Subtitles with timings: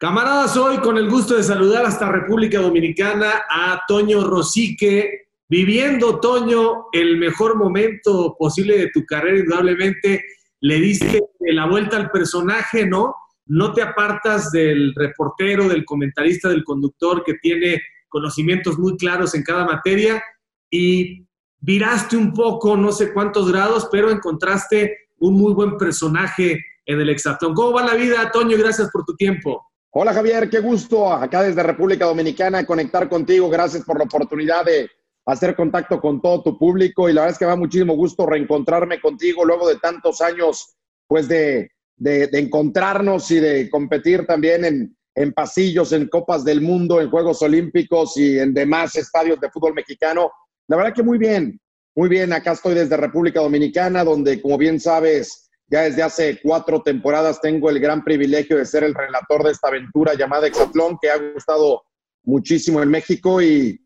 [0.00, 6.86] Camaradas, hoy con el gusto de saludar hasta República Dominicana a Toño Rosique, viviendo, Toño,
[6.90, 10.24] el mejor momento posible de tu carrera, indudablemente
[10.60, 13.14] le diste la vuelta al personaje, ¿no?
[13.44, 19.42] No te apartas del reportero, del comentarista, del conductor que tiene conocimientos muy claros en
[19.42, 20.24] cada materia
[20.70, 21.26] y
[21.58, 27.10] viraste un poco, no sé cuántos grados, pero encontraste un muy buen personaje en el
[27.10, 27.52] Hexatlón.
[27.52, 28.56] ¿Cómo va la vida, Toño?
[28.56, 29.69] Gracias por tu tiempo.
[29.92, 33.50] Hola Javier, qué gusto acá desde República Dominicana conectar contigo.
[33.50, 34.88] Gracias por la oportunidad de
[35.26, 38.24] hacer contacto con todo tu público y la verdad es que me da muchísimo gusto
[38.24, 40.76] reencontrarme contigo luego de tantos años
[41.08, 47.00] pues de, de, encontrarnos y de competir también en, en pasillos, en Copas del Mundo,
[47.00, 50.30] en Juegos Olímpicos y en demás estadios de fútbol mexicano.
[50.68, 51.60] La verdad que muy bien,
[51.96, 52.32] muy bien.
[52.32, 57.70] Acá estoy desde República Dominicana, donde como bien sabes, ya desde hace cuatro temporadas tengo
[57.70, 61.82] el gran privilegio de ser el relator de esta aventura llamada Exatlón, que ha gustado
[62.24, 63.80] muchísimo en México y,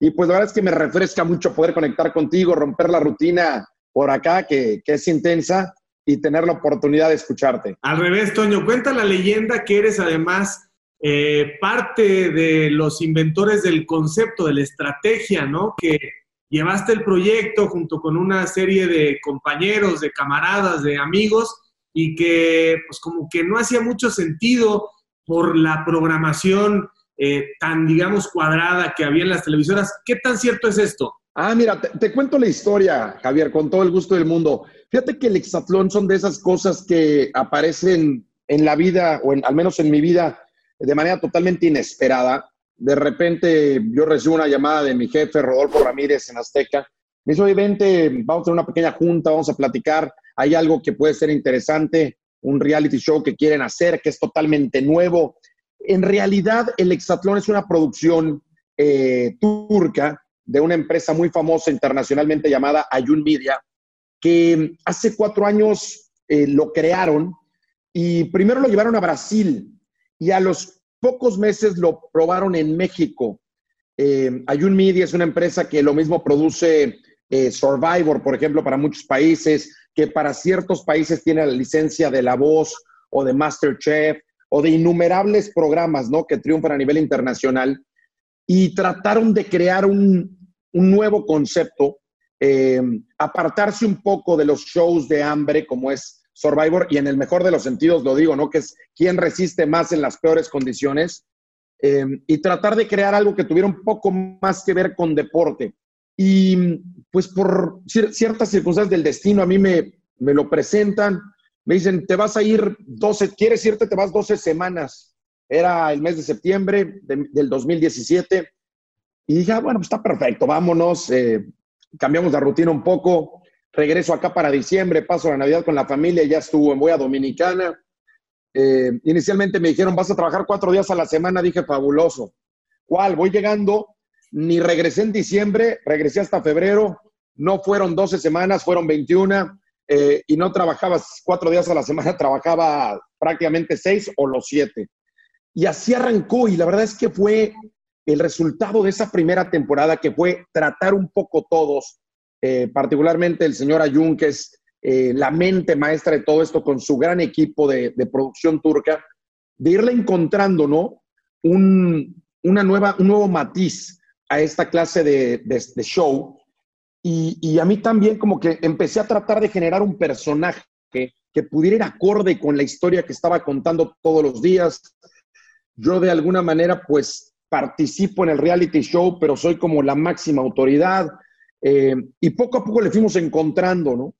[0.00, 3.66] y pues la verdad es que me refresca mucho poder conectar contigo, romper la rutina
[3.92, 5.74] por acá, que, que es intensa,
[6.06, 7.76] y tener la oportunidad de escucharte.
[7.82, 10.68] Al revés, Toño, cuenta la leyenda que eres además
[11.00, 15.74] eh, parte de los inventores del concepto, de la estrategia, ¿no?
[15.76, 15.98] Que
[16.54, 21.52] llevaste el proyecto junto con una serie de compañeros, de camaradas, de amigos,
[21.92, 24.88] y que pues como que no hacía mucho sentido
[25.26, 29.92] por la programación eh, tan, digamos, cuadrada que había en las televisoras.
[30.04, 31.12] ¿Qué tan cierto es esto?
[31.34, 34.64] Ah, mira, te, cuento la historia, Javier, con todo el gusto del mundo.
[34.90, 39.54] Fíjate que el hexatlón son de esas cosas que aparecen en la vida, o al
[39.56, 40.38] menos en mi vida,
[40.78, 46.28] de manera totalmente inesperada de repente yo recibo una llamada de mi jefe, Rodolfo Ramírez,
[46.30, 46.86] en Azteca.
[47.24, 50.12] Me dice, oye, vente, vamos a tener una pequeña junta, vamos a platicar.
[50.36, 54.82] Hay algo que puede ser interesante, un reality show que quieren hacer, que es totalmente
[54.82, 55.38] nuevo.
[55.78, 58.42] En realidad, el Hexatlón es una producción
[58.76, 63.58] eh, turca de una empresa muy famosa internacionalmente llamada Ayun Media,
[64.20, 67.34] que hace cuatro años eh, lo crearon
[67.92, 69.78] y primero lo llevaron a Brasil
[70.18, 73.40] y a los pocos meses lo probaron en México.
[73.96, 76.98] Eh, Ayun Media es una empresa que lo mismo produce
[77.30, 82.22] eh, Survivor, por ejemplo, para muchos países, que para ciertos países tiene la licencia de
[82.22, 82.74] La Voz
[83.10, 84.18] o de Masterchef
[84.48, 86.24] o de innumerables programas ¿no?
[86.26, 87.82] que triunfan a nivel internacional.
[88.46, 90.38] Y trataron de crear un,
[90.72, 91.98] nuevo concepto,
[92.40, 92.82] eh,
[93.16, 97.44] apartarse un poco de los shows de hambre como es Survivor y en el mejor
[97.44, 98.50] de los sentidos lo digo, ¿no?
[98.50, 101.24] Que es quién resiste más en las peores condiciones
[101.78, 105.74] em, y tratar de crear algo que tuviera un poco más que ver con deporte.
[106.16, 111.20] Y pues por ciertas circunstancias del destino a mí me, me lo presentan,
[111.64, 113.86] me dicen, te vas a ir 12, ¿quieres irte?
[113.86, 115.16] Te vas 12 semanas.
[115.48, 118.48] Era el mes de septiembre del 2017.
[119.26, 121.46] Y dije, ah, bueno, pues está perfecto, vámonos, eh,
[121.98, 123.43] cambiamos la rutina un poco
[123.76, 127.78] regreso acá para diciembre, paso la Navidad con la familia, ya estuvo en Boya Dominicana.
[128.52, 132.34] Eh, inicialmente me dijeron, vas a trabajar cuatro días a la semana, dije, fabuloso.
[132.86, 133.16] ¿Cuál?
[133.16, 133.96] Voy llegando,
[134.30, 137.00] ni regresé en diciembre, regresé hasta febrero,
[137.34, 139.58] no fueron 12 semanas, fueron 21,
[139.88, 144.88] eh, y no trabajabas cuatro días a la semana, trabajaba prácticamente seis o los siete.
[145.52, 147.54] Y así arrancó, y la verdad es que fue
[148.06, 152.00] el resultado de esa primera temporada, que fue tratar un poco todos
[152.46, 156.78] eh, particularmente el señor Ayun, que es eh, la mente maestra de todo esto con
[156.78, 159.02] su gran equipo de, producción turca,
[159.56, 161.02] de irle encontrando, ¿no?
[161.42, 166.38] Un, una nueva, un nuevo matiz a esta clase de, show.
[167.02, 170.60] Y, a mí también como que empecé a tratar de generar un personaje
[170.92, 171.14] que,
[171.50, 174.82] pudiera ir acorde con la historia que estaba contando todos los días.
[175.76, 180.42] Yo de alguna manera pues participo en el reality show, pero soy como la máxima
[180.42, 181.08] autoridad
[181.66, 184.14] eh, y poco a poco le fuimos encontrando, ¿no?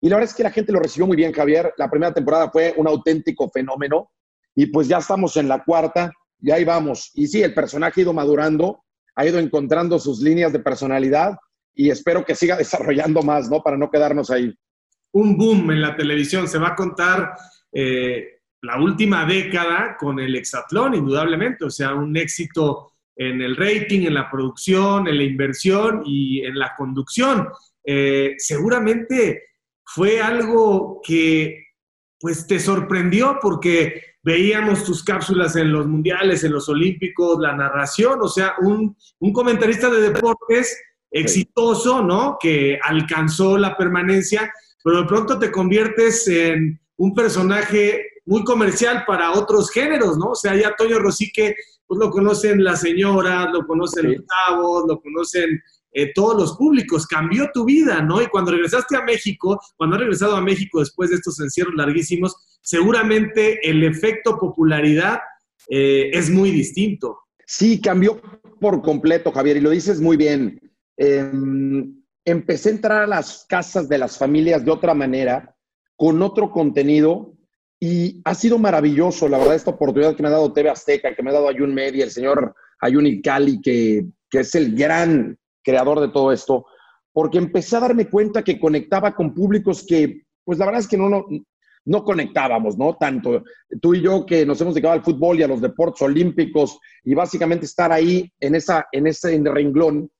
[0.00, 1.72] Y la verdad es que la gente lo recibió muy bien, Javier.
[1.76, 4.10] La primera temporada fue un auténtico fenómeno.
[4.56, 7.12] Y pues ya estamos en la cuarta, y ahí vamos.
[7.14, 8.84] Y sí, el personaje ha ido madurando,
[9.14, 11.36] ha ido encontrando sus líneas de personalidad
[11.72, 13.62] y espero que siga desarrollando más, ¿no?
[13.62, 14.52] Para no quedarnos ahí.
[15.12, 16.48] Un boom en la televisión.
[16.48, 17.32] Se va a contar
[17.72, 21.64] eh, la última década con el hexatlón, indudablemente.
[21.64, 26.56] O sea, un éxito en el rating, en la producción, en la inversión y en
[26.56, 27.48] la conducción.
[27.84, 29.42] Eh, seguramente
[29.84, 31.64] fue algo que
[32.20, 38.18] pues te sorprendió porque veíamos tus cápsulas en los mundiales, en los olímpicos, la narración,
[38.22, 40.80] o sea, un, un comentarista de deportes
[41.10, 42.36] exitoso, ¿no?
[42.40, 44.52] Que alcanzó la permanencia,
[44.84, 50.32] pero de pronto te conviertes en un personaje muy comercial para otros géneros, ¿no?
[50.32, 55.00] O sea, ya Toño Rosique, pues lo conocen las señoras, lo conocen los chavos, lo
[55.00, 57.06] conocen eh, todos los públicos.
[57.06, 58.20] Cambió tu vida, ¿no?
[58.20, 62.36] Y cuando regresaste a México, cuando has regresado a México después de estos encierros larguísimos,
[62.60, 65.20] seguramente el efecto popularidad
[65.70, 67.20] eh, es muy distinto.
[67.46, 68.20] Sí, cambió
[68.60, 70.60] por completo, Javier, y lo dices muy bien.
[70.98, 71.94] Em,
[72.26, 75.56] empecé a entrar a las casas de las familias de otra manera,
[75.96, 77.37] con otro contenido,
[77.80, 81.22] y ha sido maravilloso, la verdad, esta oportunidad que me ha dado TV Azteca, que
[81.22, 86.00] me ha dado Ayun Media, el señor Ayun Cali, que, que es el gran creador
[86.00, 86.66] de todo esto,
[87.12, 90.96] porque empecé a darme cuenta que conectaba con públicos que, pues la verdad es que
[90.96, 91.26] no, no,
[91.84, 92.96] no conectábamos, ¿no?
[92.96, 93.44] Tanto
[93.80, 97.14] tú y yo que nos hemos dedicado al fútbol y a los deportes olímpicos y
[97.14, 100.10] básicamente estar ahí en, esa, en ese renglón,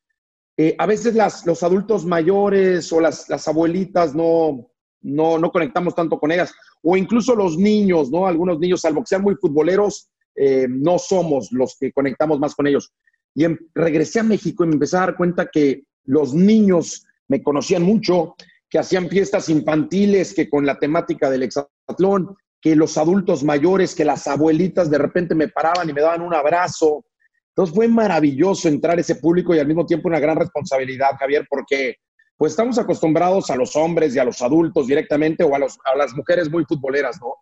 [0.57, 4.71] eh, a veces las, los adultos mayores o las, las abuelitas no,
[5.03, 6.53] no, no, conectamos tanto con ellas,
[6.83, 8.27] o incluso los niños, ¿no?
[8.27, 12.67] Algunos niños, salvo que sean muy futboleros, eh, no somos los que conectamos más con
[12.67, 12.93] ellos.
[13.35, 17.43] Y em, regresé a México y me empecé a dar cuenta que los niños me
[17.43, 18.35] conocían mucho,
[18.69, 24.05] que hacían fiestas infantiles, que con la temática del hexatlón, que los adultos mayores, que
[24.05, 27.05] las abuelitas de repente me paraban y me daban un abrazo,
[27.59, 31.97] entonces fue maravilloso entrar ese público y al mismo tiempo una gran responsabilidad, Javier, porque
[32.39, 36.15] pues estamos acostumbrados a los hombres y a los adultos directamente o a, a las
[36.15, 37.35] mujeres muy futboleras, ¿no?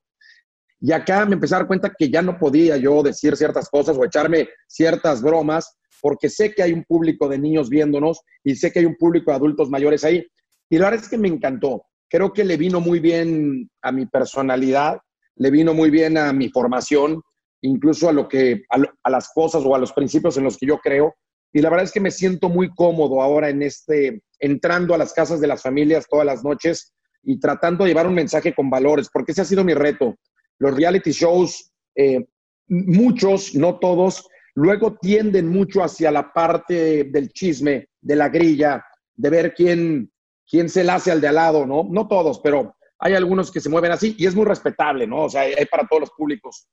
[0.80, 3.96] Y acá me empecé a dar cuenta que ya no podía yo decir ciertas cosas
[3.96, 8.72] o echarme ciertas bromas, porque sé que hay un público de niños viéndonos y sé
[8.72, 10.26] que hay un público de adultos mayores ahí.
[10.68, 11.82] Y la verdad es que me encantó.
[12.08, 14.98] Creo que le vino muy bien a mi personalidad,
[15.36, 17.22] le vino muy bien a mi formación
[17.62, 20.78] incluso a lo que a, las cosas o a los principios en los que yo
[20.78, 21.14] creo.
[21.52, 25.12] Y la verdad es que me siento muy cómodo ahora en este entrando a las
[25.12, 29.08] casas de las familias todas las noches y tratando de llevar un mensaje con valores,
[29.12, 30.16] porque ese ha sido mi reto.
[30.58, 32.26] Los reality shows, eh,
[32.68, 38.84] muchos, no todos, luego tienden mucho hacia la parte del chisme, de la grilla,
[39.14, 40.12] de ver quién,
[40.48, 41.86] quién se la hace al de al lado, ¿no?
[41.90, 45.24] No todos, pero hay algunos que se mueven así y es muy respetable, ¿no?
[45.24, 46.68] O sea, hay para todos los públicos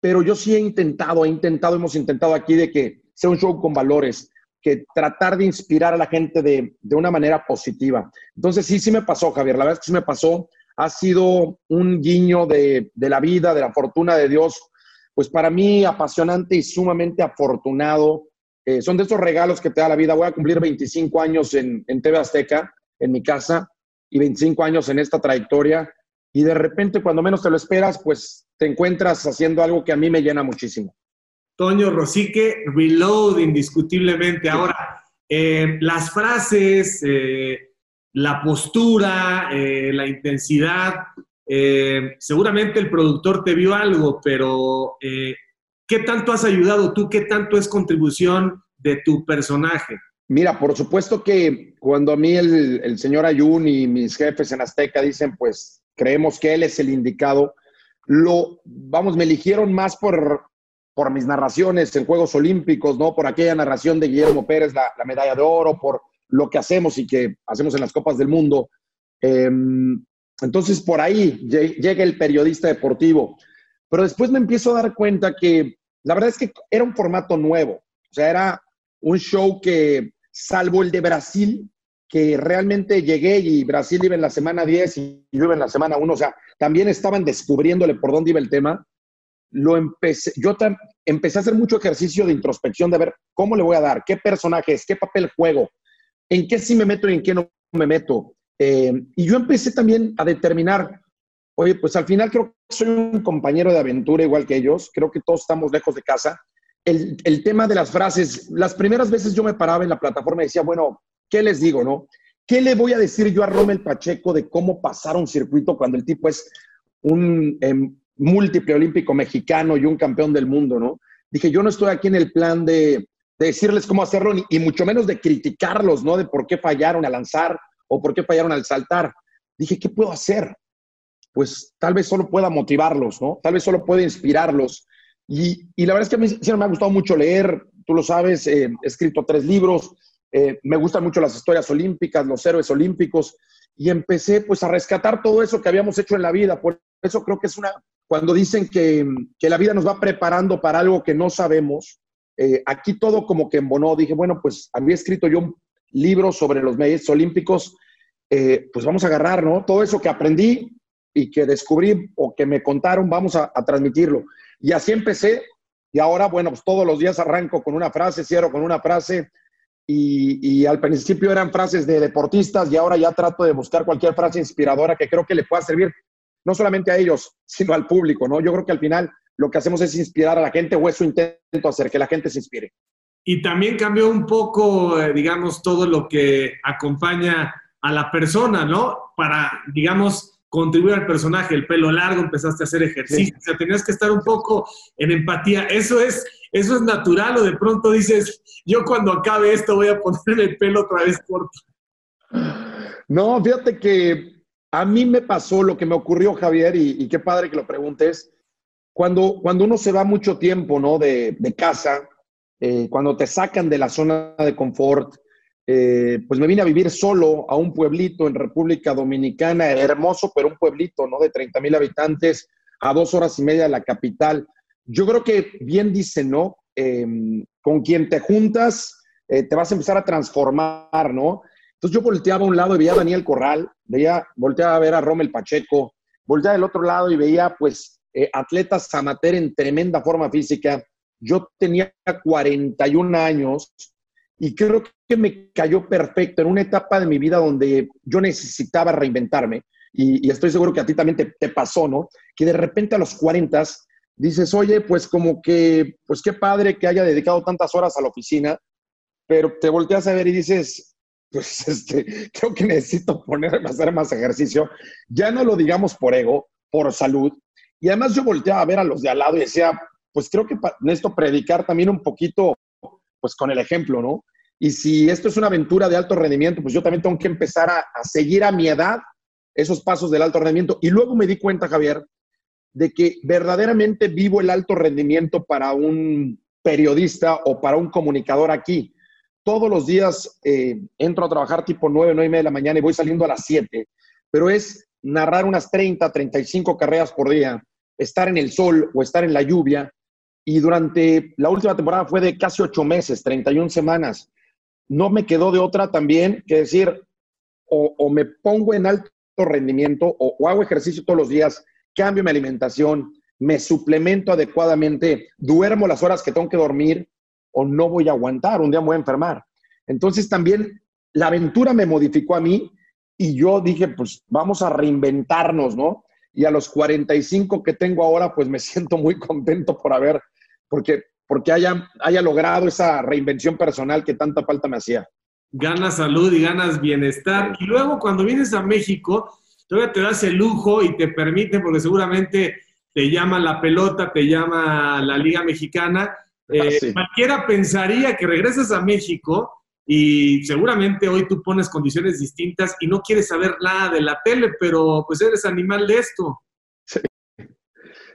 [0.00, 3.60] pero yo sí he intentado, he intentado, hemos intentado aquí de que sea un show
[3.60, 4.30] con valores,
[4.62, 8.08] que tratar de inspirar a la gente de, de una manera positiva.
[8.36, 10.48] Entonces sí, sí me pasó, Javier, la verdad es que sí me pasó.
[10.76, 14.70] Ha sido un guiño de, de la vida, de la fortuna de Dios,
[15.14, 18.28] pues para mí apasionante y sumamente afortunado.
[18.64, 20.14] Eh, son de esos regalos que te da la vida.
[20.14, 23.68] Voy a cumplir 25 años en, en TV Azteca, en mi casa,
[24.10, 25.92] y 25 años en esta trayectoria.
[26.32, 29.96] Y de repente, cuando menos te lo esperas, pues te encuentras haciendo algo que a
[29.96, 30.94] mí me llena muchísimo.
[31.58, 34.48] Toño Rosique, reload indiscutiblemente.
[34.48, 37.72] Ahora, eh, las frases, eh,
[38.12, 40.94] la postura, eh, la intensidad,
[42.18, 47.08] seguramente el productor te vio algo, pero ¿qué tanto has ayudado tú?
[47.08, 49.96] ¿Qué tanto es contribución de tu personaje?
[50.28, 54.60] Mira, por supuesto que cuando a mí el, el señor Ayun y mis jefes en
[54.60, 57.54] Azteca dicen, pues creemos que él es el indicado,
[58.04, 60.42] lo, vamos, me eligieron más por,
[60.98, 63.14] por mis narraciones en Juegos Olímpicos, ¿no?
[63.14, 67.06] Por aquella narración de Guillermo Pérez, la, medalla de oro, por lo que hacemos y
[67.06, 68.68] que hacemos en las Copas del Mundo.
[69.20, 70.04] Em,
[70.42, 73.38] entonces, por ahí llega el periodista deportivo.
[73.88, 77.36] Pero después me empiezo a dar cuenta que la verdad es que era un formato
[77.36, 77.74] nuevo.
[77.74, 78.60] O sea, era
[79.00, 81.70] un show que, salvo el de Brasil,
[82.08, 85.68] que realmente llegué y Brasil iba en la semana 10 y yo iba en la
[85.68, 88.84] semana 1, o sea, también estaban descubriéndole por dónde iba el tema.
[89.50, 90.56] Lo empecé, yo
[91.04, 94.16] empecé a hacer mucho ejercicio de introspección de ver cómo le voy a dar, qué
[94.16, 95.70] personajes, qué papel juego,
[96.28, 98.34] en qué sí me meto y en qué no me meto.
[98.58, 101.00] Eh, y yo empecé también a determinar,
[101.54, 105.10] oye, pues al final creo que soy un compañero de aventura igual que ellos, creo
[105.10, 106.40] que todos estamos lejos de casa.
[106.84, 110.42] El, el tema de las frases, las primeras veces yo me paraba en la plataforma
[110.42, 111.00] y decía, bueno,
[111.30, 112.06] ¿qué les digo, no?
[112.46, 115.98] ¿Qué le voy a decir yo a Rommel Pacheco de cómo pasar un circuito cuando
[115.98, 116.50] el tipo es
[117.02, 121.00] un em, múltiple olímpico mexicano y un campeón del mundo, no?
[121.30, 123.06] Dije, yo no estoy aquí en el plan de,
[123.38, 126.16] decirles cómo hacerlo, y mucho menos de criticarlos, ¿no?
[126.16, 129.12] De por qué fallaron al lanzar o por qué fallaron al saltar.
[129.56, 130.56] Dije, ¿qué puedo hacer?
[131.32, 133.38] Pues tal vez solo pueda motivarlos, ¿no?
[133.42, 134.86] Tal vez solo pueda inspirarlos.
[135.28, 138.02] Y, la verdad es que a mí siempre me ha gustado mucho leer, tú lo
[138.02, 139.94] sabes, eh, he escrito tres libros,
[140.32, 143.36] eh, me gustan mucho las historias olímpicas, los héroes olímpicos,
[143.76, 146.60] y empecé pues a rescatar todo eso que habíamos hecho en la vida.
[146.60, 147.72] Por eso creo que es una,
[148.08, 149.06] cuando dicen que,
[149.38, 152.00] que la vida nos va preparando para algo que no sabemos,
[152.38, 153.94] eh, aquí todo como que embonó.
[153.94, 155.56] Dije, bueno, pues había escrito yo un
[155.90, 157.76] libro sobre los medios olímpicos,
[158.30, 159.64] eh, pues vamos a agarrar, ¿no?
[159.64, 160.74] Todo eso que aprendí
[161.12, 164.24] y que descubrí o que me contaron, vamos a, transmitirlo.
[164.58, 165.42] Y así empecé.
[165.92, 169.30] Y ahora, bueno, pues todos los días arranco con una frase, cierro con una frase.
[169.86, 174.14] Y, y, al principio eran frases de deportistas y ahora ya trato de buscar cualquier
[174.14, 175.90] frase inspiradora que creo que le pueda servir
[176.48, 178.40] no solamente a ellos, sino al público, ¿no?
[178.40, 181.04] Yo creo que al final lo que hacemos es inspirar a la gente o eso
[181.04, 182.72] intento hacer, que la gente se inspire.
[183.22, 189.12] Y también cambió un poco, eh, digamos, todo lo que acompaña a la persona, ¿no?
[189.14, 193.84] Para, digamos, contribuir al personaje, el pelo largo, empezaste a hacer ejercicio, o sea, tenías
[193.84, 195.64] que estar un poco en empatía.
[195.64, 200.00] Eso es, eso es natural o de pronto dices, yo cuando acabe esto voy a
[200.00, 201.60] poner el pelo otra vez corto.
[203.06, 204.37] No, fíjate que
[204.70, 208.30] a mí me pasó lo que me ocurrió, Javier, y, qué padre que lo preguntes.
[208.92, 210.98] Cuando, cuando uno se va mucho tiempo ¿no?
[210.98, 212.08] de, casa,
[212.60, 215.14] eh, cuando te sacan de la zona de confort,
[215.66, 220.48] eh, pues me vine a vivir solo a un pueblito en República Dominicana, hermoso, pero
[220.48, 221.18] un pueblito ¿no?
[221.18, 222.48] de 30 mil habitantes,
[222.80, 224.46] a dos horas y media de la capital.
[224.84, 226.56] Yo creo que bien dice, ¿no?
[226.74, 231.42] Em, con quien te juntas, eh, te vas a empezar a transformar, ¿no?
[231.74, 234.94] Entonces yo volteaba a un lado y veía a Daniel Corral, veía, volteaba a ver
[234.94, 240.00] a Rommel Pacheco, volteaba del otro lado y veía pues eh, atletas amateur en tremenda
[240.02, 240.82] forma física.
[241.20, 241.92] Yo tenía
[242.22, 243.74] 41 años
[244.38, 248.92] y creo que me cayó perfecto en una etapa de mi vida donde yo necesitaba
[248.92, 252.08] reinventarme y, estoy seguro que a ti también te, te, pasó, ¿no?
[252.36, 253.64] Que de repente a los 40
[254.16, 258.08] dices, oye, pues como que, pues qué padre que haya dedicado tantas horas a la
[258.08, 258.58] oficina,
[259.26, 260.87] pero te volteas a ver y dices,
[261.30, 264.70] pues este, creo que necesito ponerme a hacer más ejercicio.
[265.08, 267.32] Ya no lo digamos por ego, por salud.
[267.80, 269.78] Y además yo volteaba a ver a los de al lado y decía,
[270.12, 272.54] pues creo que necesito predicar también un poquito,
[273.20, 274.24] pues con el ejemplo, ¿no?
[274.58, 277.70] Y si esto es una aventura de alto rendimiento, pues yo también tengo que empezar
[277.70, 278.98] a seguir a mi edad
[279.54, 280.78] esos pasos del alto rendimiento.
[280.82, 282.04] Y luego me di cuenta, Javier,
[282.72, 288.92] de que verdaderamente vivo el alto rendimiento para un periodista o para un comunicador aquí
[289.48, 292.78] todos los días eh, entro a trabajar tipo 9, 9 y media de la mañana
[292.78, 293.88] y voy saliendo a las 7,
[294.30, 297.64] pero es narrar unas 30, 35 carreras por día,
[297.96, 299.90] estar en el sol o estar en la lluvia.
[300.44, 304.30] Y durante la última temporada fue de casi 8 meses, 31 semanas.
[304.86, 307.02] No me quedó de otra también que decir,
[307.70, 311.64] o, me pongo en alto rendimiento o, o hago ejercicio todos los días,
[311.96, 317.08] cambio mi alimentación, me suplemento adecuadamente, duermo las horas que tengo que dormir
[317.52, 319.44] o no voy a aguantar, un día me voy a enfermar.
[319.86, 320.80] Entonces también
[321.12, 322.70] la aventura me modificó a mí
[323.16, 326.04] y yo dije, pues vamos a reinventarnos, ¿no?
[326.32, 330.22] Y a los 45 que tengo ahora, pues me siento muy contento por haber,
[330.68, 335.08] porque, porque haya, haya logrado esa reinvención personal que tanta falta me hacía.
[335.50, 337.56] Ganas salud y ganas bienestar.
[337.58, 341.80] Y luego cuando vienes a México, todavía te das el lujo y te permite, porque
[341.80, 342.60] seguramente
[342.92, 346.14] te llama la pelota, te llama la Liga Mexicana,
[346.48, 349.52] eh, cualquiera pensaría que regresas a México
[349.86, 354.52] y seguramente hoy tú pones condiciones distintas y no quieres saber nada de la tele,
[354.58, 356.40] pero pues eres animal de esto.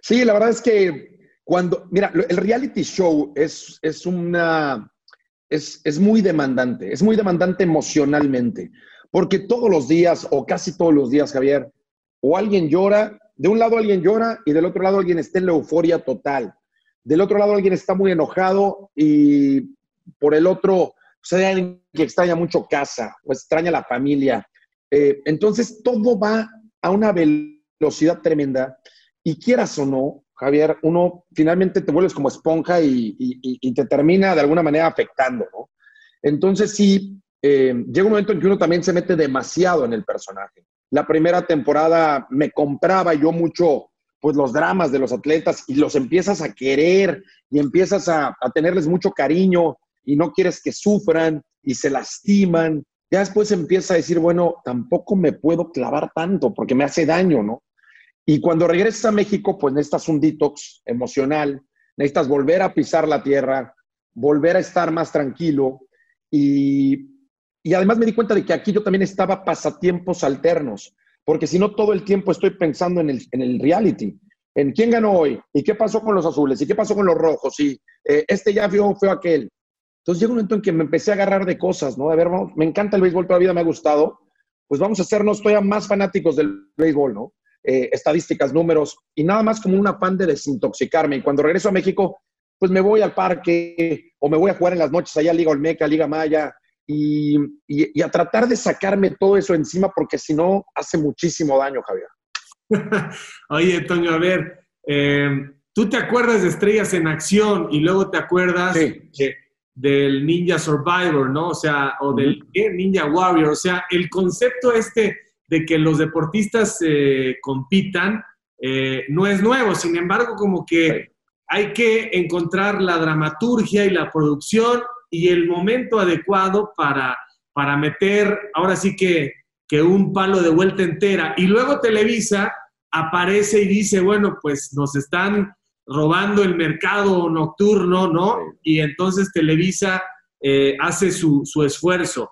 [0.01, 4.91] Sí, la verdad es que cuando, mira, el reality show es, es una,
[5.49, 8.71] es, es muy demandante, es muy demandante emocionalmente,
[9.11, 11.71] porque todos los días o casi todos los días, Javier,
[12.21, 15.47] o alguien llora, de un lado alguien llora y del otro lado alguien está en
[15.47, 16.53] la euforia total
[17.03, 19.75] del otro lado alguien está muy enojado y
[20.19, 24.47] por el otro, pues hay alguien que extraña mucho casa o extraña la familia.
[24.89, 26.49] Eh, entonces todo va
[26.81, 28.77] a una velocidad tremenda
[29.23, 34.41] y quieras o no, Javier, uno finalmente te vuelves como esponja y, te termina de
[34.41, 35.69] alguna manera afectando, ¿no?
[36.21, 40.03] Entonces sí, eh, llega un momento en que uno también se mete demasiado en el
[40.03, 40.65] personaje.
[40.91, 43.92] La primera temporada me compraba yo mucho
[44.23, 48.87] pues los dramas de los atletas y los empiezas a querer y empiezas a, tenerles
[48.87, 49.75] mucho cariño
[50.05, 52.85] y no quieres que sufran y se lastiman.
[53.11, 57.43] Ya después empieza a decir, bueno, tampoco me puedo clavar tanto porque me hace daño,
[57.43, 57.63] ¿no?
[58.25, 61.61] Y cuando regresas a México, pues necesitas un detox emocional,
[61.97, 63.75] necesitas volver a pisar la tierra,
[64.13, 65.81] volver a estar más tranquilo.
[66.31, 67.09] Y,
[67.61, 71.59] y además me di cuenta de que aquí yo también estaba pasatiempos alternos porque si
[71.59, 74.19] no todo el tiempo estoy pensando en el, reality,
[74.55, 77.15] en quién ganó hoy, y qué pasó con los azules, y qué pasó con los
[77.15, 79.49] rojos, y eh, este ya vio, fue aquel.
[79.99, 82.09] Entonces llega un momento en que me empecé a agarrar de cosas, ¿no?
[82.09, 84.19] A ver, me encanta el béisbol, toda la vida me ha gustado,
[84.67, 87.33] pues vamos a hacernos todavía más fanáticos del béisbol, ¿no?
[87.63, 91.17] Eh, estadísticas, números, y nada más como un afán de desintoxicarme.
[91.17, 92.19] Y cuando regreso a México,
[92.59, 95.51] pues me voy al parque o me voy a jugar en las noches allá Liga
[95.51, 96.53] Olmeca, Liga Maya,
[96.85, 102.07] y, a tratar de sacarme todo eso encima porque si no hace muchísimo daño, Javier.
[103.49, 105.29] Oye, Toño, a ver, eh,
[105.73, 108.77] tú te acuerdas de Estrellas en Acción y luego te acuerdas
[109.75, 111.49] del Ninja Survivor, ¿no?
[111.49, 113.49] O sea, o del Ninja Warrior.
[113.49, 118.23] O sea, el concepto este de que los deportistas eh, compitan
[118.59, 119.75] eh, no es nuevo.
[119.75, 121.13] Sin embargo, como que
[121.47, 124.81] hay que encontrar la dramaturgia y la producción
[125.13, 127.15] y el momento adecuado para,
[127.53, 129.31] para meter, ahora sí que,
[129.67, 131.35] que un palo de vuelta entera.
[131.37, 132.51] Y luego Televisa
[132.91, 135.53] aparece y dice, bueno, pues nos están
[135.85, 138.39] robando el mercado nocturno, ¿no?
[138.63, 140.01] Y entonces Televisa
[140.41, 142.31] eh, hace su, su, esfuerzo.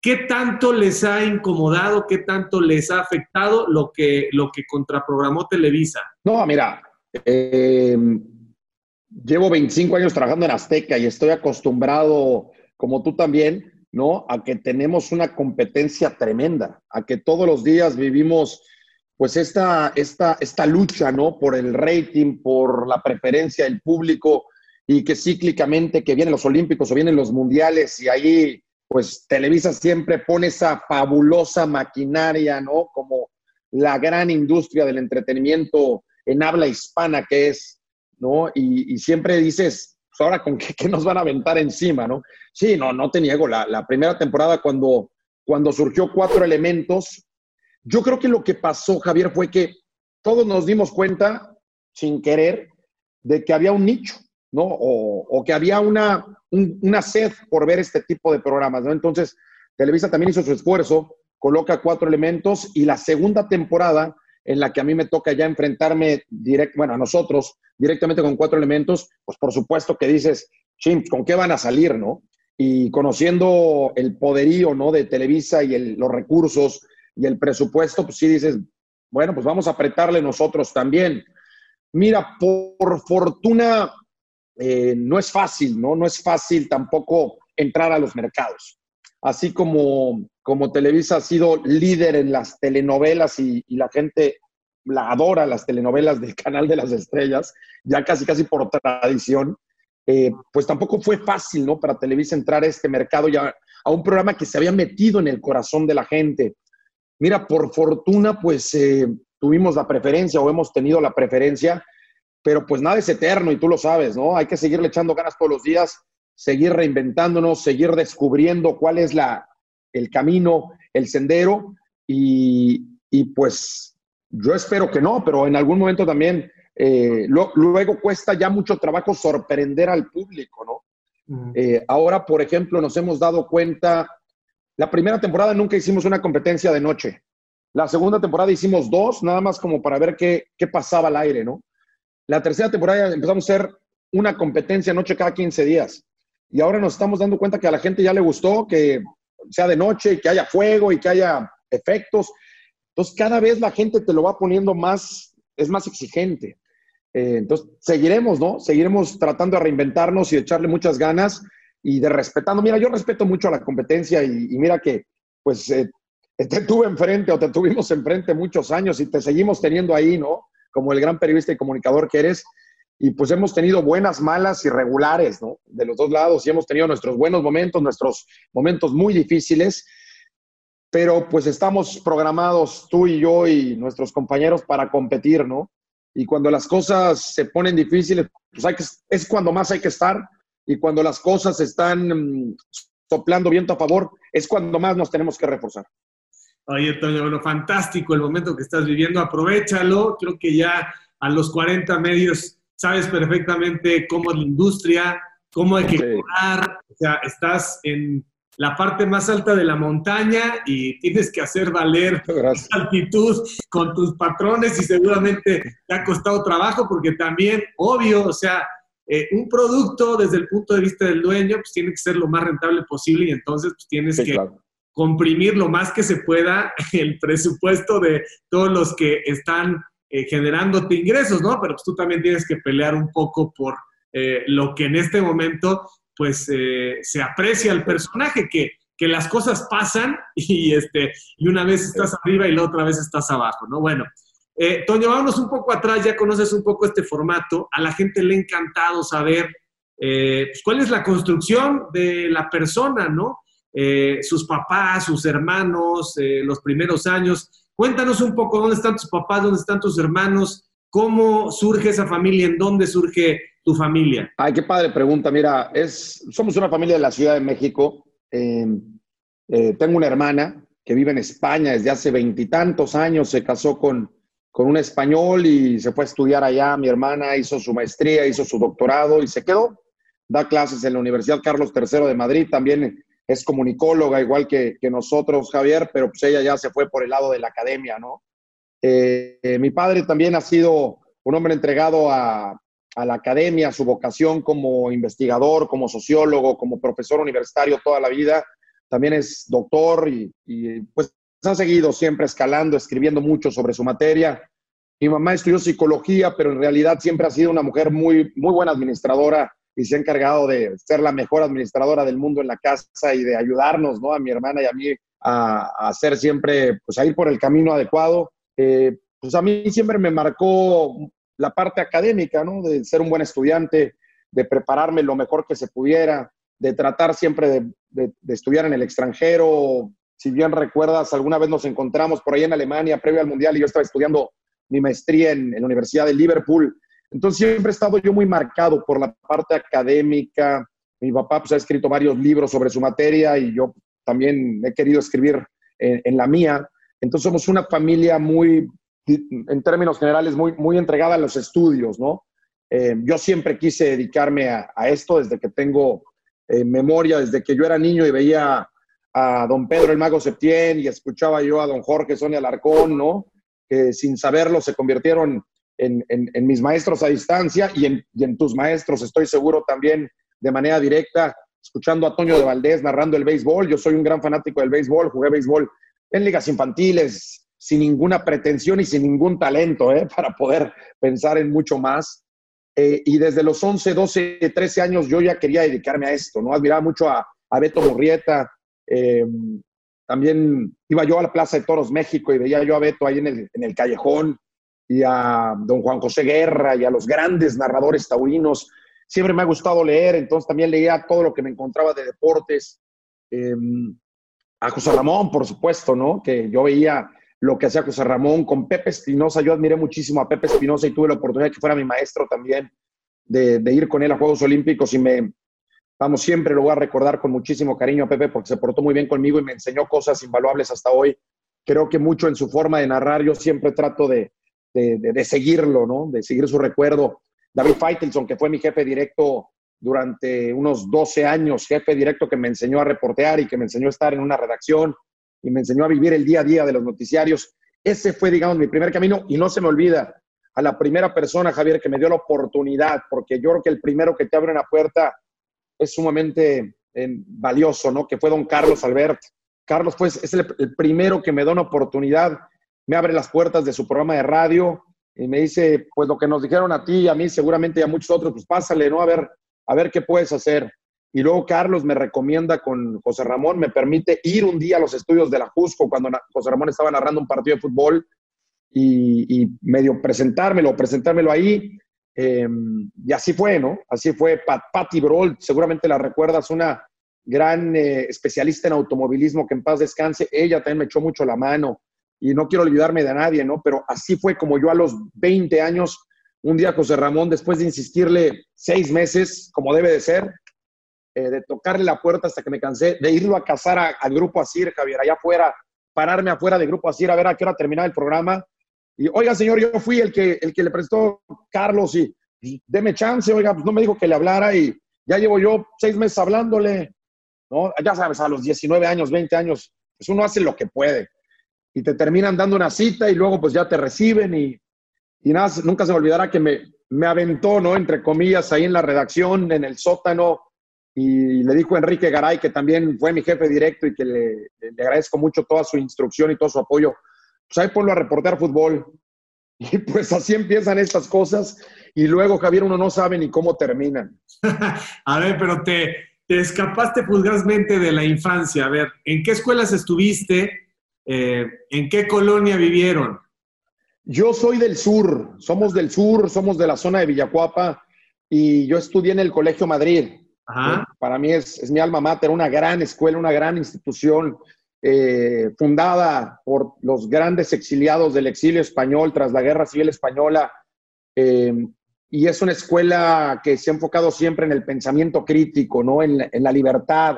[0.00, 5.48] ¿Qué tanto les ha incomodado, qué tanto les ha afectado lo que, lo que contraprogramó
[5.48, 6.00] Televisa?
[6.22, 6.80] No, mira,
[7.24, 7.96] eh,
[9.24, 14.24] llevo 25 años trabajando en Azteca y estoy acostumbrado, como tú también, ¿no?
[14.28, 18.62] A que tenemos una competencia tremenda, a que todos los días vivimos
[19.16, 21.38] pues esta, esta, esta lucha, ¿no?
[21.38, 24.46] Por el rating, por la preferencia del público
[24.86, 29.72] y que cíclicamente que vienen los Olímpicos o vienen los Mundiales y ahí, pues Televisa
[29.72, 32.88] siempre pone esa fabulosa maquinaria, ¿no?
[32.92, 33.30] Como
[33.70, 37.81] la gran industria del entretenimiento en habla hispana que es,
[38.22, 38.48] ¿no?
[38.54, 42.22] Y, siempre dices, pues ahora con qué, nos van a aventar encima, ¿no?
[42.54, 45.10] Sí, no, no te niego, la, primera temporada cuando,
[45.44, 47.26] cuando surgió Cuatro Elementos,
[47.82, 49.74] yo creo que lo que pasó, Javier, fue que
[50.22, 51.52] todos nos dimos cuenta,
[51.92, 52.68] sin querer,
[53.24, 54.14] de que había un nicho,
[54.52, 54.62] ¿no?
[54.64, 58.92] O, que había una, una sed por ver este tipo de programas, ¿no?
[58.92, 59.34] Entonces,
[59.76, 64.14] Televisa también hizo su esfuerzo, coloca cuatro elementos y la segunda temporada
[64.44, 68.36] en la que a mí me toca ya enfrentarme direct, bueno, a nosotros directamente con
[68.36, 72.22] cuatro elementos, pues por supuesto que dices, chim, ¿con qué van a salir, no?
[72.56, 74.92] Y conociendo el poderío, ¿no?
[74.92, 78.58] De Televisa y los recursos y el presupuesto, pues sí dices,
[79.10, 81.24] bueno, pues vamos a apretarle nosotros también.
[81.92, 83.92] Mira, por fortuna
[84.56, 85.94] eh, no es fácil, ¿no?
[85.94, 88.78] No es fácil tampoco entrar a los mercados.
[89.20, 94.38] Así como, como Televisa ha sido líder en las telenovelas y, la gente
[94.84, 99.56] la adora las telenovelas del Canal de las Estrellas, ya casi casi por tradición,
[100.06, 101.78] eh, pues tampoco fue fácil, ¿no?
[101.78, 105.28] Para Televisa entrar a este mercado ya a un programa que se había metido en
[105.28, 106.56] el corazón de la gente,
[107.22, 109.06] Mira, por fortuna, pues eh,
[109.38, 111.80] tuvimos la preferencia o hemos tenido la preferencia,
[112.42, 114.36] pero pues nada es eterno y tú lo sabes, ¿no?
[114.36, 115.96] Hay que seguirle echando ganas todos los días,
[116.34, 119.48] seguir reinventándonos, seguir descubriendo cuál es la,
[119.92, 121.74] el camino, el sendero
[122.06, 122.86] y,
[123.34, 123.96] pues
[124.30, 129.14] yo espero que no, pero en algún momento también eh, luego cuesta ya mucho trabajo
[129.14, 131.52] sorprender al público, ¿no?
[131.54, 134.08] Eh, ahora, por ejemplo, nos hemos dado cuenta
[134.76, 137.22] la primera temporada nunca hicimos una competencia de noche.
[137.74, 141.44] La segunda temporada hicimos dos, nada más como para ver qué, qué pasaba al aire,
[141.44, 141.62] ¿no?
[142.26, 143.74] La tercera temporada empezamos a hacer
[144.12, 146.04] una competencia noche cada 15 días.
[146.50, 149.02] Y ahora nos estamos dando cuenta que a la gente ya le gustó que
[149.50, 152.30] sea de noche, que haya fuego y que haya efectos.
[152.94, 156.58] Entonces, cada vez la gente te lo va poniendo más, es más exigente.
[157.14, 158.58] Eh, entonces, seguiremos, ¿no?
[158.58, 161.42] Seguiremos tratando de reinventarnos y echarle muchas ganas
[161.82, 162.62] y de respetando.
[162.62, 165.06] Mira, yo respeto mucho a la competencia y, mira que,
[165.42, 165.90] pues, eh,
[166.36, 170.46] te tuve enfrente o te tuvimos enfrente muchos años y te seguimos teniendo ahí, ¿no?
[170.70, 172.44] Como el gran periodista y comunicador que eres.
[173.04, 175.58] Y pues hemos tenido buenas, malas y regulares, ¿no?
[175.66, 179.84] De los dos lados y hemos tenido nuestros buenos momentos, nuestros momentos muy difíciles.
[180.88, 185.72] Pero pues estamos programados tú y yo y nuestros compañeros para competir, ¿no?
[186.14, 189.88] Y cuando las cosas se ponen difíciles, pues hay que, es cuando más hay que
[189.88, 190.28] estar
[190.64, 192.56] y cuando las cosas están mm,
[193.10, 195.84] soplando viento a favor, es cuando más nos tenemos que reforzar.
[196.66, 200.16] Oye, Toño, bueno, fantástico el momento que estás viviendo, aprovechalo.
[200.20, 205.86] Creo que ya a los 40 medios sabes perfectamente cómo es la industria, cómo hay
[205.86, 208.24] que jugar, o sea, estás en
[208.58, 213.94] la parte más alta de la montaña y tienes que hacer valer la altitud con
[213.94, 218.66] tus patrones y seguramente te ha costado trabajo porque también, obvio, o sea,
[219.06, 222.28] eh, un producto desde el punto de vista del dueño, pues tiene que ser lo
[222.28, 224.36] más rentable posible y entonces pues, tienes que
[224.92, 229.82] comprimir lo más que se pueda el presupuesto de todos los que están
[230.12, 231.58] eh, generándote ingresos, ¿no?
[231.60, 233.74] Pero pues, tú también tienes que pelear un poco por
[234.12, 239.66] eh, lo que en este momento pues se aprecia el personaje, que, que las cosas
[239.68, 243.80] pasan y, este, y una vez estás arriba y la otra vez estás abajo, ¿no?
[243.80, 244.04] Bueno,
[244.54, 247.68] eh, Toño, vámonos un poco atrás, ya conoces un poco este formato.
[247.72, 249.50] A la gente le ha encantado saber
[249.98, 253.40] eh, pues, cuál es la construcción de la persona, ¿no?
[253.72, 257.61] Eh, sus papás, sus hermanos, los primeros años.
[257.82, 262.46] Cuéntanos un poco dónde están tus papás, dónde están tus hermanos, cómo surge esa familia,
[262.46, 264.30] en dónde surge tu familia.
[264.36, 265.32] Ay, qué padre pregunta.
[265.32, 268.04] Mira, es, somos una familia de la Ciudad de México.
[268.30, 268.68] Eh,
[269.48, 274.08] eh, tengo una hermana que vive en España desde hace veintitantos años, se casó con,
[274.52, 276.76] con un español y se fue a estudiar allá.
[276.76, 279.76] Mi hermana hizo su maestría, hizo su doctorado y se quedó.
[280.28, 285.50] Da clases en la Universidad Carlos III de Madrid, también es comunicóloga, igual que, nosotros,
[285.50, 288.22] Javier, pero pues ella ya se fue por el lado de la academia, ¿no?
[288.82, 292.58] Eh, eh, mi padre también ha sido un hombre entregado a,
[292.94, 298.44] la academia, su vocación como investigador, como sociólogo, como profesor universitario toda la vida.
[298.86, 304.42] También es doctor y, y pues ha seguido siempre escalando, escribiendo mucho sobre su materia.
[305.00, 308.72] Mi mamá estudió psicología, pero en realidad siempre ha sido una mujer muy, muy buena
[308.72, 313.14] administradora y se ha encargado de ser la mejor administradora del mundo en la casa
[313.14, 314.12] y de ayudarnos, ¿no?
[314.12, 317.72] A mi hermana y a mí a, hacer siempre, pues a ir por el camino
[317.72, 318.30] adecuado.
[318.56, 322.62] Eh, pues a mí siempre me marcó la parte académica, ¿no?
[322.62, 323.94] De ser un buen estudiante,
[324.30, 329.90] de prepararme lo mejor que se pudiera, de tratar siempre de, estudiar en el extranjero.
[330.16, 333.60] Si bien recuerdas, alguna vez nos encontramos por ahí en Alemania, previo al Mundial, y
[333.60, 334.32] yo estaba estudiando
[334.68, 336.76] mi maestría en, en la Universidad de Liverpool
[337.12, 340.66] entonces siempre he estado yo muy marcado por la parte académica.
[341.00, 345.00] Mi papá pues, ha escrito varios libros sobre su materia y yo también he querido
[345.00, 345.44] escribir
[345.78, 346.68] en, la mía.
[347.00, 348.68] Entonces somos una familia muy,
[349.06, 352.24] en términos generales, muy, muy entregada a los estudios, ¿no?
[352.70, 356.04] Eh, yo siempre quise dedicarme a, esto desde que tengo
[356.48, 358.66] eh, memoria, desde que yo era niño y veía
[359.12, 363.26] a don Pedro el Mago Septién y escuchaba yo a don Jorge Sonia Alarcón, ¿no?
[363.68, 365.44] Que sin saberlo se convirtieron
[365.82, 370.08] en, mis maestros a distancia y en, tus maestros, estoy seguro también
[370.40, 373.68] de manera directa, escuchando a Toño de Valdés narrando el béisbol.
[373.68, 375.70] Yo soy un gran fanático del béisbol, jugué béisbol
[376.10, 380.06] en ligas infantiles, sin ninguna pretensión y sin ningún talento, ¿eh?
[380.16, 382.24] para poder pensar en mucho más.
[382.74, 386.54] Eh, y desde los 11, 12, 13 años yo ya quería dedicarme a esto, ¿no?
[386.54, 387.26] Admiraba mucho a,
[387.60, 388.50] Beto Murrieta.
[388.86, 389.26] Eh,
[390.08, 393.18] también iba yo a la Plaza de Toros México y veía yo a Beto ahí
[393.18, 394.38] en el, en el callejón
[394.88, 398.70] y a don Juan José Guerra y a los grandes narradores taurinos.
[399.06, 402.80] Siempre me ha gustado leer, entonces también leía todo lo que me encontraba de deportes.
[403.30, 403.96] Em,
[404.60, 406.22] a José Ramón, por supuesto, ¿no?
[406.22, 409.40] Que yo veía lo que hacía José Ramón con Pepe Espinosa.
[409.40, 412.26] Yo admiré muchísimo a Pepe Espinosa y tuve la oportunidad de que fuera mi maestro
[412.30, 412.70] también,
[413.24, 415.32] de, de, ir con él a Juegos Olímpicos y me,
[415.98, 418.94] vamos, siempre lo voy a recordar con muchísimo cariño a Pepe porque se portó muy
[418.94, 421.16] bien conmigo y me enseñó cosas invaluables hasta hoy.
[421.64, 424.32] Creo que mucho en su forma de narrar, yo siempre trato de,
[424.72, 426.08] de, seguirlo, ¿no?
[426.10, 427.22] De seguir su recuerdo.
[427.52, 432.48] David Feitelson, que fue mi jefe directo durante unos 12 años, jefe directo que me
[432.48, 434.94] enseñó a reportear y que me enseñó a estar en una redacción
[435.42, 437.54] y me enseñó a vivir el día a día de los noticiarios.
[437.82, 440.14] Ese fue, digamos, mi primer camino y no se me olvida
[440.54, 443.80] a la primera persona, Javier, que me dio la oportunidad, porque yo creo que el
[443.80, 445.14] primero que te abre una puerta
[445.78, 448.06] es sumamente eh, valioso, ¿no?
[448.06, 449.18] Que fue don Carlos Albert.
[449.64, 452.38] Carlos, pues, es el, el primero que me da una oportunidad
[452.86, 456.26] me abre las puertas de su programa de radio y me dice, pues lo que
[456.26, 459.00] nos dijeron a ti y a mí, seguramente y a muchos otros, pues pásale, ¿no?
[459.00, 459.28] A ver,
[459.66, 460.72] a ver qué puedes hacer.
[461.12, 464.94] Y luego Carlos me recomienda con José Ramón, me permite ir un día a los
[464.94, 468.06] estudios de la Jusco cuando José Ramón estaba narrando un partido de fútbol
[468.70, 471.78] y, medio presentármelo, presentármelo ahí.
[472.14, 473.78] Em, y así fue, ¿no?
[473.88, 474.38] Así fue.
[474.38, 476.82] Pat, Patty Broll, seguramente la recuerdas, una
[477.24, 480.28] gran eh, especialista en automovilismo que en paz descanse.
[480.32, 481.82] Ella también me echó mucho la mano
[482.24, 483.60] y no quiero olvidarme de nadie, ¿no?
[483.64, 486.06] Pero así fue como yo a los 20 años,
[486.42, 490.32] un día José Ramón, después de insistirle seis meses, como debe de ser,
[491.16, 494.40] eh, de tocarle la puerta hasta que me cansé, de irlo a cazar al Grupo
[494.40, 495.52] Asir, Javier, allá afuera,
[495.92, 498.44] pararme afuera del Grupo Asir a ver a qué hora terminaba el programa.
[498.96, 502.94] Y, oiga, señor, yo fui el que, el que le prestó Carlos y pues, deme
[502.94, 504.72] chance, oiga, pues no me dijo que le hablara y
[505.06, 506.94] ya llevo yo seis meses hablándole,
[507.50, 507.72] ¿no?
[507.84, 511.08] Ya sabes, a los 19 años, 20 años, pues uno hace lo que puede
[511.74, 514.58] y te terminan dando una cita y luego pues ya te reciben y,
[515.22, 517.76] y nada, nunca se me olvidará que me, me aventó, ¿no?
[517.76, 520.40] Entre comillas, ahí en la redacción, en el sótano,
[520.94, 524.48] y le dijo a Enrique Garay, que también fue mi jefe directo y que le,
[524.60, 526.94] le, agradezco mucho toda su instrucción y todo su apoyo,
[527.48, 528.86] pues ahí ponlo a reportear fútbol.
[529.58, 531.56] Y pues así empiezan estas cosas
[531.94, 534.18] y luego, Javier, uno no sabe ni cómo terminan.
[535.04, 535.94] a ver, pero te,
[536.26, 538.64] te escapaste fugazmente de la infancia.
[538.64, 540.61] A ver, ¿en qué escuelas estuviste?
[541.04, 543.18] Eh, ¿En qué colonia vivieron?
[544.04, 547.84] Yo soy del sur, somos del sur, somos de la zona de Villacuapa
[548.28, 550.10] y yo estudié en el Colegio Madrid.
[550.98, 554.36] Para mí es, mi alma mater, una gran escuela, una gran institución.
[554.84, 560.52] eh, fundada por los grandes exiliados del exilio español tras la Guerra Civil Española.
[561.14, 561.54] Eh,
[562.10, 566.02] y es una escuela que se ha enfocado siempre en el pensamiento crítico, ¿no?
[566.02, 567.16] en, en la libertad,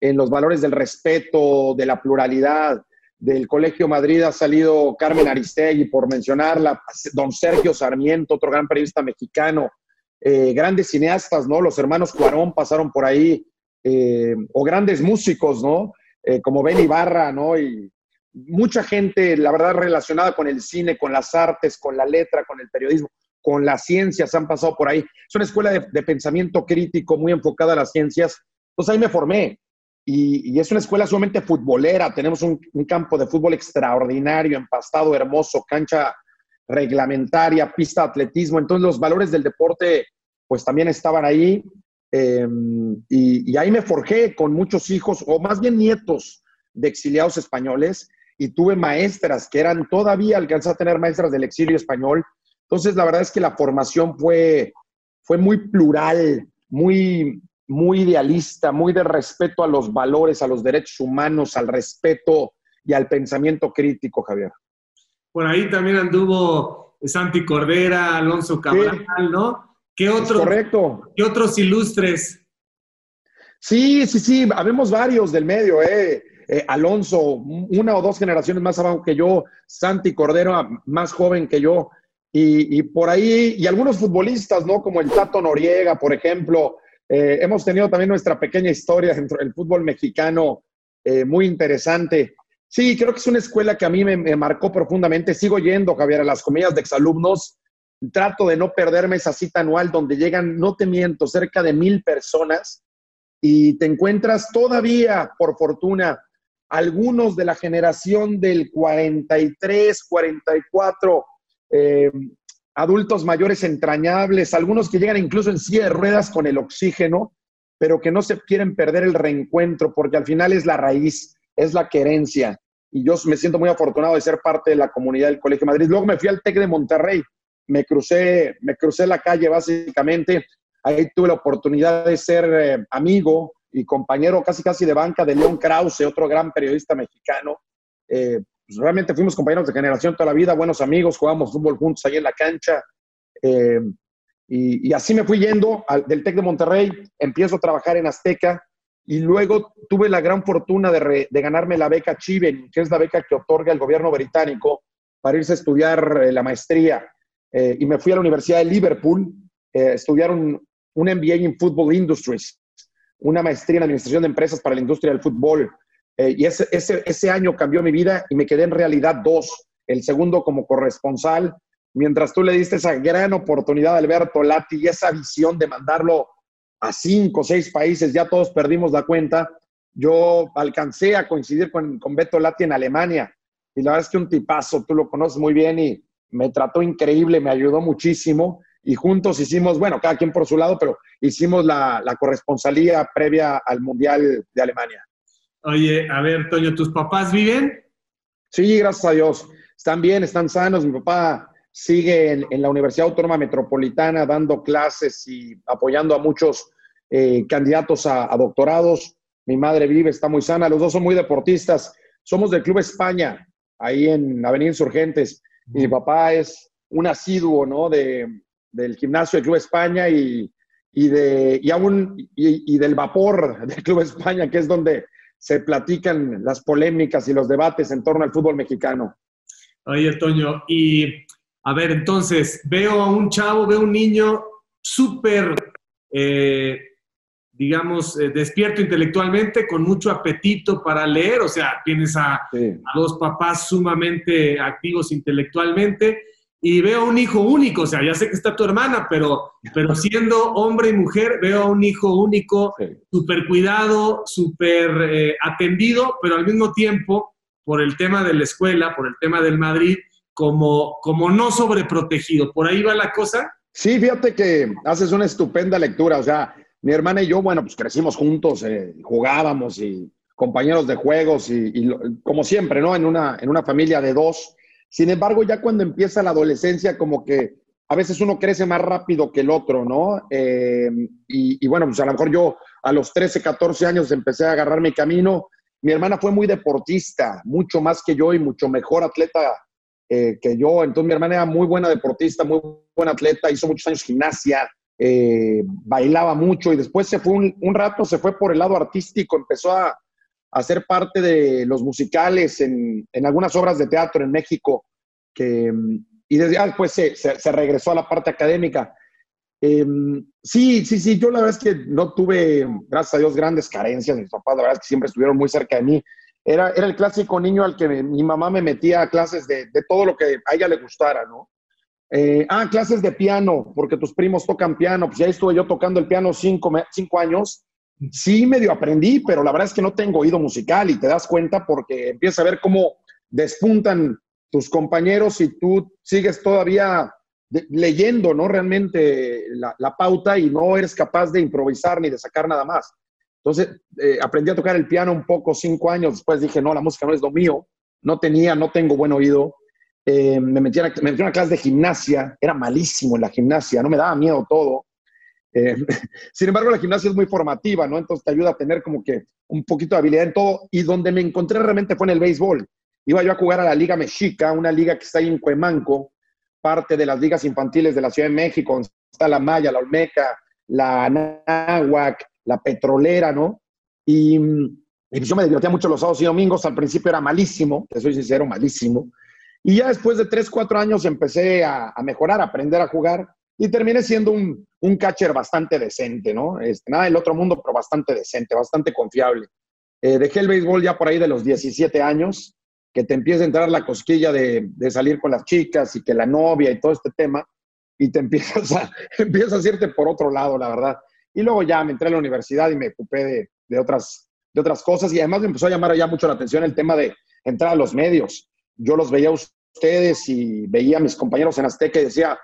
[0.00, 2.82] en los valores del respeto, de la pluralidad.
[3.18, 9.02] Del Colegio Madrid ha salido Carmen Aristegui, por mencionarla, don Sergio Sarmiento, otro gran periodista
[9.02, 9.70] mexicano,
[10.20, 11.60] eh, grandes cineastas, ¿no?
[11.60, 13.46] Los hermanos Cuarón pasaron por ahí,
[13.84, 15.92] eh, o grandes músicos, ¿no?
[16.22, 17.56] Eh, como Ben Ibarra, ¿no?
[17.56, 17.90] Y
[18.32, 22.60] mucha gente, la verdad, relacionada con el cine, con las artes, con la letra, con
[22.60, 23.08] el periodismo,
[23.40, 24.98] con las ciencias, han pasado por ahí.
[24.98, 28.36] Es una escuela de, pensamiento crítico muy enfocada a las ciencias.
[28.70, 29.60] Entonces ahí me formé.
[30.08, 32.14] Y, es una escuela sumamente futbolera.
[32.14, 36.14] Tenemos un, campo de fútbol extraordinario, empastado, hermoso, cancha
[36.68, 38.60] reglamentaria, pista de atletismo.
[38.60, 40.06] Entonces los valores del deporte
[40.46, 41.62] pues también estaban ahí.
[42.12, 48.08] Em, y, ahí me forjé con muchos hijos, o más bien nietos de exiliados españoles,
[48.38, 52.24] y tuve maestras que eran todavía, alcanzé a tener maestras del exilio español.
[52.62, 54.72] Entonces la verdad es que la formación fue,
[55.22, 61.00] fue muy plural, muy, muy idealista, muy de respeto a los valores, a los derechos
[61.00, 64.52] humanos, al respeto y al pensamiento crítico, Javier.
[65.32, 69.76] Por ahí también anduvo Santi Cordera, Alonso Cabral, ¿no?
[69.94, 71.12] ¿Qué, otros, correcto.
[71.16, 72.42] ¿Qué otros ilustres?
[73.58, 76.22] Sí, sí, sí, habemos varios del medio, ¿eh?
[76.48, 76.64] ¿eh?
[76.68, 81.90] Alonso, una o dos generaciones más abajo que yo, Santi Cordero, más joven que yo,
[82.38, 84.82] y, por ahí, y algunos futbolistas, ¿no?
[84.82, 86.76] Como el Tato Noriega, por ejemplo.
[87.08, 90.64] Eh, hemos tenido también nuestra pequeña historia dentro del fútbol mexicano,
[91.04, 92.34] eh, muy interesante.
[92.68, 95.34] Sí, creo que es una escuela que a mí me, marcó profundamente.
[95.34, 97.58] Sigo yendo, Javier, a las comillas de exalumnos.
[98.12, 102.02] Trato de no perderme esa cita anual donde llegan, no te miento, cerca de mil
[102.02, 102.84] personas
[103.40, 106.20] y te encuentras todavía, por fortuna,
[106.68, 111.24] algunos de la generación del 43, 44,
[111.70, 112.10] eh,
[112.76, 117.32] adultos mayores entrañables, algunos que llegan incluso en silla de ruedas con el oxígeno,
[117.78, 121.74] pero que no se quieren perder el reencuentro porque al final es la raíz es
[121.74, 122.58] la querencia.
[122.92, 125.86] Y yo me siento muy afortunado de ser parte de la comunidad del Colegio Madrid.
[125.88, 127.22] Luego me fui al TEC de Monterrey,
[127.68, 130.46] me crucé, me crucé la calle básicamente.
[130.84, 135.34] Ahí tuve la oportunidad de ser eh, amigo y compañero casi casi de banca de
[135.34, 137.58] León Krause, otro gran periodista mexicano.
[138.08, 142.04] Eh, pues realmente fuimos compañeros de generación toda la vida, buenos amigos, jugamos fútbol juntos
[142.04, 142.82] ahí en la cancha.
[143.42, 143.80] Eh,
[144.48, 148.62] y, así me fui yendo del TEC de Monterrey, empiezo a trabajar en Azteca
[149.04, 153.22] y luego tuve la gran fortuna de, ganarme la beca Chiven, que es la beca
[153.22, 154.82] que otorga el gobierno británico
[155.20, 157.06] para irse a estudiar eh, la maestría.
[157.52, 159.32] Eh, y me fui a la Universidad de Liverpool,
[159.72, 160.60] eh, estudiar un,
[160.94, 162.58] MBA en Football Industries,
[163.18, 165.70] una maestría en Administración de Empresas para la industria del fútbol.
[166.18, 169.66] Y ese, ese, ese año cambió mi vida y me quedé en realidad dos.
[169.86, 171.54] El segundo como corresponsal,
[171.94, 176.28] mientras tú le diste esa gran oportunidad a Alberto Lati y esa visión de mandarlo
[176.80, 179.48] a cinco o seis países, ya todos perdimos la cuenta.
[179.94, 183.32] Yo alcancé a coincidir con, con Beto Lati en Alemania
[183.74, 186.82] y la verdad es que un tipazo, tú lo conoces muy bien y me trató
[186.82, 191.64] increíble, me ayudó muchísimo y juntos hicimos, bueno, cada quien por su lado, pero hicimos
[191.64, 195.05] la, la corresponsalía previa al Mundial de Alemania.
[195.68, 197.84] Oye, a ver, Toño, ¿tus papás viven?
[198.52, 199.48] Sí, gracias a Dios.
[199.76, 200.86] Están bien, están sanos.
[200.86, 206.70] Mi papá sigue en, la Universidad Autónoma Metropolitana dando clases y apoyando a muchos
[207.10, 209.16] eh, candidatos a, doctorados.
[209.44, 211.92] Mi madre vive, está muy sana, los dos son muy deportistas.
[212.22, 213.44] Somos del Club España,
[213.80, 215.42] ahí en Avenida Insurgentes.
[215.66, 217.88] mi papá es un asiduo ¿no?
[217.88, 220.48] de, del gimnasio del Club España y,
[220.92, 225.06] de, y, aún, y del vapor del Club España, que es donde
[225.38, 229.16] se platican las polémicas y los debates en torno al fútbol mexicano.
[229.84, 231.26] Oye, Toño, y
[231.64, 234.44] a ver, entonces, veo a un chavo, veo a un niño
[234.80, 235.54] súper,
[236.12, 236.80] eh,
[237.50, 242.48] digamos, eh, despierto intelectualmente, con mucho apetito para leer, o sea, tienes a,
[242.94, 246.22] dos papás sumamente activos intelectualmente,
[246.68, 249.52] y veo a un hijo único, o sea, ya sé que está tu hermana, pero,
[249.72, 252.74] pero siendo hombre y mujer, veo a un hijo único,
[253.08, 258.96] súper cuidado, súper eh, atendido, pero al mismo tiempo, por el tema de la escuela,
[258.96, 259.96] por el tema del Madrid,
[260.34, 262.52] como, como no sobreprotegido.
[262.52, 263.48] ¿Por ahí va la cosa?
[263.72, 266.18] Sí, fíjate que haces una estupenda lectura.
[266.18, 266.52] O sea,
[266.82, 271.88] mi hermana y yo, bueno, pues crecimos juntos, eh, jugábamos y compañeros de juegos y,
[272.24, 272.96] como siempre, ¿no?
[272.96, 274.56] En una, en una familia de dos.
[274.96, 277.56] Sin embargo, ya cuando empieza la adolescencia, como que
[277.88, 280.26] a veces uno crece más rápido que el otro, ¿no?
[280.30, 280.88] Eh,
[281.28, 284.80] y, bueno, pues a lo mejor yo a los 13, 14 años empecé a agarrar
[284.80, 285.48] mi camino
[285.82, 289.56] mi hermana fue muy deportista, mucho más que yo y mucho mejor atleta
[290.08, 290.82] eh, que yo.
[290.82, 292.60] Entonces mi hermana era muy buena deportista, muy
[292.96, 298.04] buena atleta, hizo muchos años gimnasia, eh, bailaba mucho y después se fue un, rato,
[298.04, 299.96] se fue por el lado artístico, empezó a,
[300.56, 304.86] a ser parte de los musicales en, en, algunas obras de teatro en México,
[305.34, 305.70] que,
[306.28, 308.94] y desde, ah, después se, se, regresó a la parte académica.
[309.60, 313.68] Em, sí, sí, sí, yo la verdad es que no tuve, gracias a Dios, grandes
[313.68, 314.16] carencias.
[314.16, 316.02] Mis papás, la verdad es que siempre estuvieron muy cerca de mí.
[316.42, 319.82] Era, era el clásico niño al que mi mamá me metía a clases de, de
[319.86, 321.50] todo lo que a ella le gustara, ¿no?
[322.10, 325.08] Eh, ah, clases de piano, porque tus primos tocan piano.
[325.08, 327.65] Pues ya estuve yo tocando el piano cinco, cinco años.
[328.10, 331.26] Sí, medio aprendí, pero la verdad es que no tengo oído musical y te das
[331.26, 332.96] cuenta porque empiezas a ver cómo
[333.30, 334.18] despuntan
[334.50, 337.12] tus compañeros y tú sigues todavía
[337.50, 338.48] leyendo, ¿no?
[338.48, 342.92] Realmente la, pauta y no eres capaz de improvisar ni de sacar nada más.
[343.44, 346.80] Entonces, eh, aprendí a tocar el piano un poco, cinco años, después dije, no, la
[346.80, 347.66] música no es lo mío,
[348.02, 349.54] no tenía, no tengo buen oído,
[350.04, 353.28] eh, me, metí a, me, metí a, una clase de gimnasia, era malísimo en la
[353.28, 354.85] gimnasia, no me daba miedo todo.
[355.56, 355.74] Eh,
[356.32, 357.96] sin embargo, la gimnasia es muy formativa, ¿no?
[357.96, 360.68] Entonces te ayuda a tener como que un poquito de habilidad en todo.
[360.70, 362.66] Y donde me encontré realmente fue en el béisbol.
[363.06, 366.12] Iba yo a jugar a la Liga Mexica, una liga que está ahí en Cuemanco,
[366.60, 369.78] parte de las ligas infantiles de la Ciudad de México, donde está la Maya, la
[369.78, 370.38] Olmeca,
[370.68, 373.62] la Náhuac, la Petrolera, ¿no?
[374.04, 376.66] Y, y pues yo me divertía mucho los sábados y domingos.
[376.66, 379.08] Al principio era malísimo, te soy sincero, malísimo.
[379.62, 383.68] Y ya después de 3, 4 años empecé a, mejorar, a aprender a jugar y
[383.68, 386.60] terminé siendo un, un catcher bastante decente, ¿no?
[386.60, 389.46] Este, nada del otro mundo, pero bastante decente, bastante confiable.
[390.02, 392.54] Eh, dejé el béisbol ya por ahí de los 17 años,
[392.92, 396.14] que te empieza a entrar la cosquilla de, de, salir con las chicas y que
[396.14, 397.44] la novia y todo este tema,
[397.98, 400.96] y te empiezas a, empiezas a irte por otro lado, la verdad.
[401.32, 404.60] Y luego ya me entré a la universidad y me ocupé de, de, otras, de
[404.60, 407.14] otras cosas, y además me empezó a llamar ya mucho la atención el tema de
[407.44, 408.50] entrar a los medios.
[408.76, 412.38] Yo los veía ustedes y veía a mis compañeros en Azteca y decía,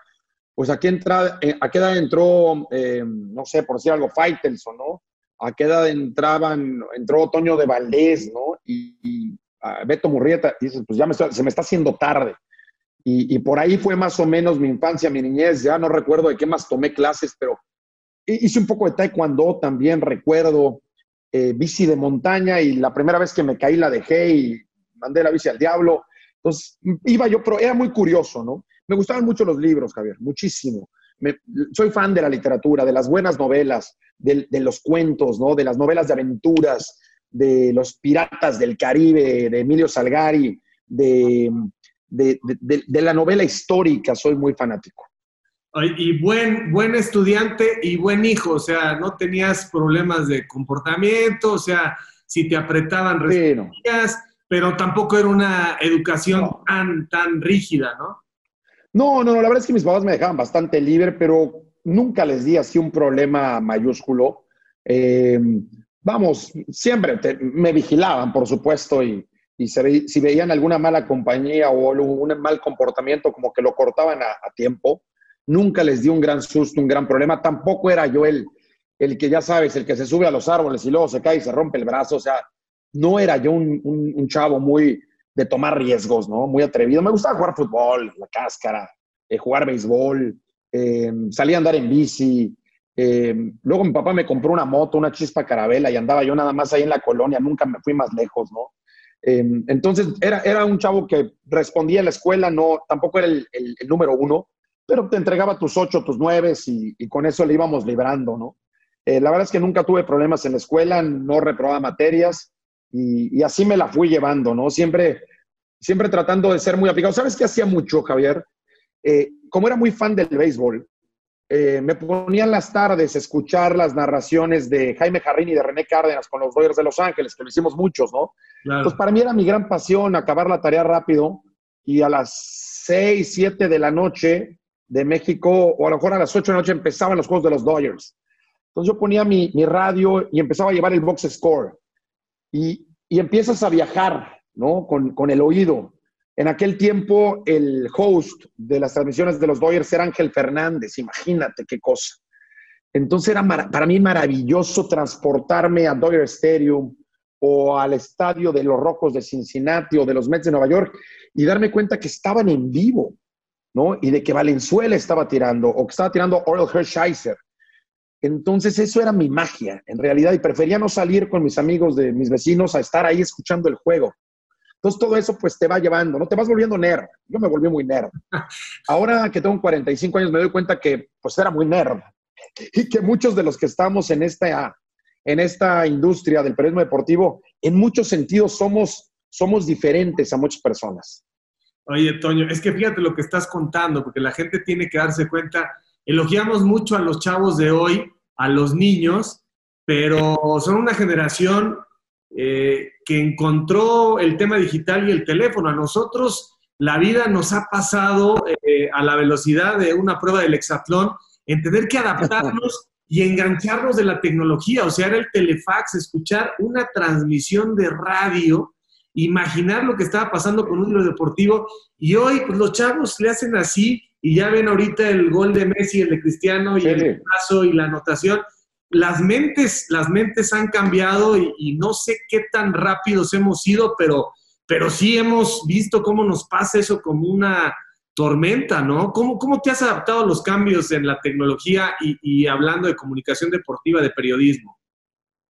[0.55, 4.11] pues a qué, entra, eh, a qué edad entró, eh, no sé, por decir algo,
[4.11, 5.03] Faitelson, ¿no?
[5.39, 8.59] A qué edad entraban, entró Otoño de Valdés, ¿no?
[8.65, 9.37] Y,
[9.87, 12.35] Beto Murrieta, y dices, pues ya se me está haciendo tarde.
[13.05, 16.37] Y, por ahí fue más o menos mi infancia, mi niñez, ya no recuerdo de
[16.37, 17.59] qué más tomé clases, pero
[18.27, 20.83] hice un poco de taekwondo también, recuerdo,
[21.33, 24.63] eh, bici de montaña y la primera vez que me caí la dejé y
[24.97, 26.05] mandé la bici al diablo.
[26.37, 28.65] Entonces, iba yo, pero era muy curioso, ¿no?
[28.93, 30.91] Me gustaban mucho los libros, Javier, muchísimo.
[31.73, 35.55] soy fan de la literatura, de las buenas novelas, de, los cuentos, ¿no?
[35.55, 37.01] De las novelas de aventuras,
[37.31, 41.51] de los piratas del Caribe, de Emilio Salgari, de,
[42.11, 45.07] de la novela histórica, soy muy fanático.
[45.97, 51.59] Y buen, buen estudiante y buen hijo, o sea, no tenías problemas de comportamiento, o
[51.59, 54.19] sea, si te apretaban, respondías
[54.53, 58.23] pero tampoco era una educación tan, tan rígida, ¿no?
[58.93, 62.45] No, no, la verdad es que mis papás me dejaban bastante libre, pero nunca les
[62.45, 64.47] di así un problema mayúsculo.
[64.85, 65.41] Eh,
[66.01, 69.27] vamos, siempre me vigilaban, por supuesto, y,
[69.59, 74.51] si veían alguna mala compañía o un mal comportamiento, como que lo cortaban a, a,
[74.57, 75.05] tiempo.
[75.47, 77.41] Nunca les di un gran susto, un gran problema.
[77.41, 78.45] Tampoco era yo el,
[78.99, 81.37] el que ya sabes, el que se sube a los árboles y luego se cae
[81.37, 82.17] y se rompe el brazo.
[82.17, 82.37] O sea,
[82.93, 85.03] no era yo un, chavo muy
[85.35, 86.47] de tomar riesgos, ¿no?
[86.47, 87.03] Muy atrevido.
[87.03, 88.91] Me gustaba jugar fútbol, la cáscara,
[89.29, 90.39] eh, jugar béisbol,
[90.73, 92.55] eh, salía a andar en bici.
[92.95, 96.53] Eh, luego mi papá me compró una moto, una chispa carabela y andaba yo nada
[96.53, 98.71] más ahí en la colonia, nunca me fui más lejos, ¿no?
[99.25, 103.47] entonces era, era un chavo que respondía en la escuela, no, tampoco era el,
[103.87, 104.49] número uno,
[104.85, 108.57] pero te entregaba tus ocho, tus nueve y, y con eso le íbamos librando, ¿no?
[109.07, 112.53] la verdad es que nunca tuve problemas en la escuela, no reprobaba materias,
[112.93, 114.69] y, así me la fui llevando, ¿no?
[114.69, 115.23] Siempre,
[115.81, 117.13] siempre tratando de ser muy aplicado.
[117.13, 118.45] ¿Sabes qué hacía mucho, Javier?
[119.03, 120.87] Eh, como era muy fan del béisbol,
[121.49, 125.63] eh, me ponía en las tardes a escuchar las narraciones de Jaime Jarrín y de
[125.63, 128.35] René Cárdenas con los Dodgers de Los Ángeles, que lo hicimos muchos, ¿no?
[128.65, 131.43] Entonces, para mí era mi gran pasión acabar la tarea rápido
[131.85, 136.19] y a las 6, 7 de la noche de México, o a lo mejor a
[136.19, 138.17] las 8 de la noche empezaban los juegos de los Dodgers.
[138.69, 141.79] Entonces yo ponía mi, mi radio y empezaba a llevar el box score
[142.53, 142.87] y,
[143.19, 144.87] empiezas a viajar, ¿no?
[144.87, 145.95] Con, el oído.
[146.37, 151.65] En aquel tiempo, el host de las transmisiones de los Dodgers era Ángel Fernández, imagínate
[151.67, 152.17] qué cosa.
[152.93, 156.95] Entonces era para mí maravilloso transportarme a Dodger Stadium
[157.41, 160.97] o al estadio de los Rocos de Cincinnati o de los Mets de Nueva York
[161.35, 163.15] y darme cuenta que estaban en vivo,
[163.75, 163.99] ¿no?
[164.01, 167.37] Y de que Valenzuela estaba tirando o que estaba tirando Oral Hershiser.
[168.23, 172.13] Entonces eso era mi magia, en realidad, y prefería no salir con mis amigos de
[172.13, 174.15] mis vecinos a estar ahí escuchando el juego.
[174.77, 176.27] Entonces todo eso pues te va llevando, ¿no?
[176.27, 177.07] Te vas volviendo nerd.
[177.27, 178.11] Yo me volví muy nerd.
[178.89, 182.01] Ahora que tengo 45 años me doy cuenta que pues era muy nerd
[182.73, 184.77] y que muchos de los que estamos en esta,
[185.25, 191.25] en esta industria del periodismo deportivo, en muchos sentidos somos, somos diferentes a muchas personas.
[191.85, 195.29] Oye, Toño, es que fíjate lo que estás contando, porque la gente tiene que darse
[195.29, 195.73] cuenta.
[196.05, 199.45] Elogiamos mucho a los chavos de hoy, a los niños,
[199.85, 201.79] pero son una generación
[202.37, 205.69] eh, que encontró el tema digital y el teléfono.
[205.69, 210.55] A nosotros la vida nos ha pasado eh, a la velocidad de una prueba del
[210.55, 211.13] hexatlón,
[211.47, 214.85] en tener que adaptarnos y engancharnos de la tecnología.
[214.85, 218.75] O sea, era el telefax, escuchar una transmisión de radio,
[219.15, 221.69] imaginar lo que estaba pasando con un libro deportivo.
[221.99, 225.67] Y hoy, pues los chavos le hacen así y ya ven ahorita el gol de
[225.67, 228.41] Messi, el de Cristiano y el paso y la anotación
[228.93, 234.33] las mentes, las mentes han cambiado y, no sé qué tan rápidos hemos ido, pero,
[234.67, 237.75] pero sí hemos visto cómo nos pasa eso como una
[238.15, 239.11] tormenta, ¿no?
[239.13, 243.51] ¿Cómo, cómo te has adaptado a los cambios en la tecnología y, hablando de comunicación
[243.51, 244.79] deportiva, de periodismo?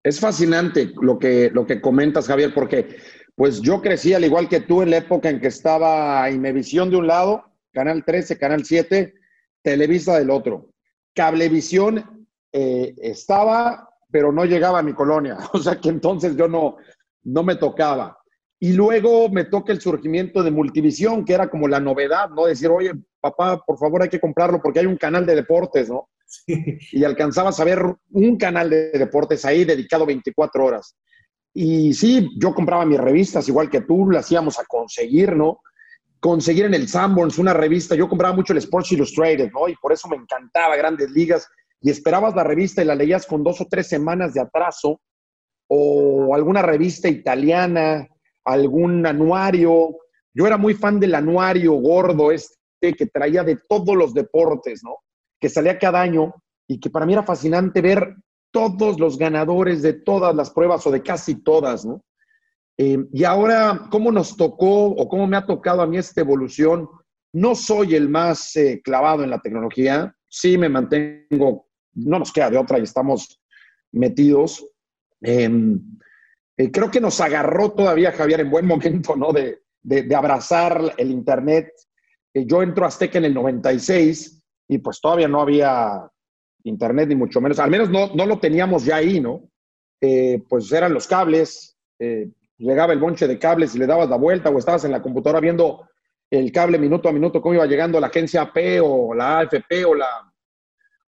[0.04, 2.98] Es fascinante lo que, lo que comentas, Javier, porque
[3.34, 6.96] pues yo crecí al igual que tú en la época en que estaba Imevisión de
[6.96, 7.44] un lado,
[7.74, 9.14] Canal 13, Canal 7,
[9.62, 10.70] Televisa del otro.
[11.14, 15.36] Cablevisión eh, estaba, pero no llegaba a mi colonia.
[15.52, 16.76] O sea que entonces yo no,
[17.24, 18.18] no me tocaba.
[18.60, 22.46] Y luego me toca el surgimiento de Multivisión, que era como la novedad, ¿no?
[22.46, 26.08] Decir, oye, papá, por favor hay que comprarlo porque hay un canal de deportes, ¿no?
[26.46, 30.96] Y alcanzabas a ver un canal de deportes ahí dedicado 24 horas.
[31.52, 35.60] Y sí, yo compraba mis revistas, igual que tú, las íbamos a conseguir, ¿no?
[36.24, 37.94] Conseguir en el Sanborns una revista.
[37.94, 39.68] Yo compraba mucho el Sports Illustrated, ¿no?
[39.68, 41.46] Y por eso me encantaba Grandes Ligas
[41.82, 45.02] y esperabas la revista y la leías con dos o tres semanas de atraso,
[45.68, 48.08] o alguna revista italiana,
[48.42, 49.98] algún anuario.
[50.32, 54.96] Yo era muy fan del anuario gordo este que traía de todos los deportes, ¿no?
[55.38, 56.32] Que salía cada año
[56.66, 58.16] y que para mí era fascinante ver
[58.50, 62.00] todos los ganadores de todas las pruebas o de casi todas, ¿no?
[62.76, 66.88] Eh, y ahora, ¿cómo nos tocó o cómo me ha tocado a mí esta evolución?
[67.32, 71.66] No soy el más eh, clavado en la tecnología, sí me mantengo
[71.96, 73.40] no nos queda de otra y estamos
[73.92, 74.66] metidos.
[75.20, 75.80] Em,
[76.56, 79.32] eh, creo que nos agarró todavía, Javier, en buen momento, ¿no?
[79.32, 79.60] De,
[80.16, 81.70] abrazar el Internet.
[82.32, 86.10] Yo entro a Azteca en el 96 y pues todavía no había
[86.64, 87.58] Internet, ni mucho menos.
[87.58, 89.42] Al menos no, lo teníamos ya ahí, ¿no?
[90.48, 91.76] Pues eran los cables,
[92.58, 95.40] llegaba el bonche de cables y le dabas la vuelta o estabas en la computadora
[95.40, 95.88] viendo
[96.30, 99.94] el cable minuto a minuto, cómo iba llegando la agencia AP o la AFP o
[99.94, 100.32] la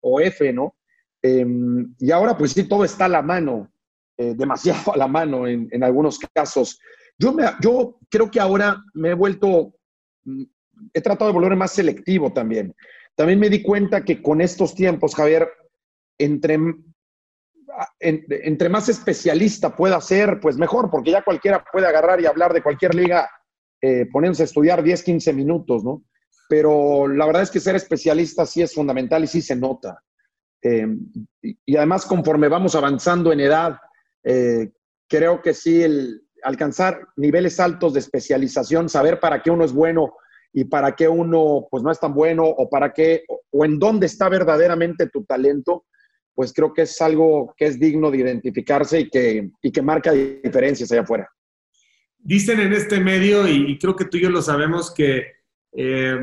[0.02, 0.76] o F, ¿no?
[1.22, 3.72] Em, y ahora pues sí, todo está a la mano,
[4.18, 6.80] eh, demasiado a la mano en, algunos casos.
[7.18, 9.74] Yo, me, yo creo que ahora me he vuelto,
[10.26, 10.44] mm,
[10.94, 12.76] he tratado de volver más selectivo también.
[13.16, 15.50] También me di cuenta que con estos tiempos, Javier,
[16.20, 16.60] entre,
[18.00, 22.64] entre más especialista pueda ser, pues mejor, porque ya cualquiera puede agarrar y hablar de
[22.64, 23.30] cualquier liga
[23.82, 26.04] eh, poniéndose a estudiar 10, 15 minutos, ¿no?
[26.48, 30.02] pero la verdad es que ser especialista sí es fundamental y sí se nota.
[30.62, 30.88] Eh,
[31.42, 33.78] y, además, conforme vamos avanzando en edad,
[34.24, 34.72] eh,
[35.08, 40.14] creo que sí, el alcanzar niveles altos de especialización, saber para qué uno es bueno
[40.54, 44.06] y para qué uno pues no es tan bueno o para qué o, en dónde
[44.06, 45.86] está verdaderamente tu talento,
[46.36, 50.12] pues creo que es algo que es digno de identificarse y que, y que marca
[50.12, 51.30] diferencias allá afuera.
[52.20, 55.36] Dicen en este medio, y creo que tú y yo lo sabemos, que
[55.76, 56.18] eh,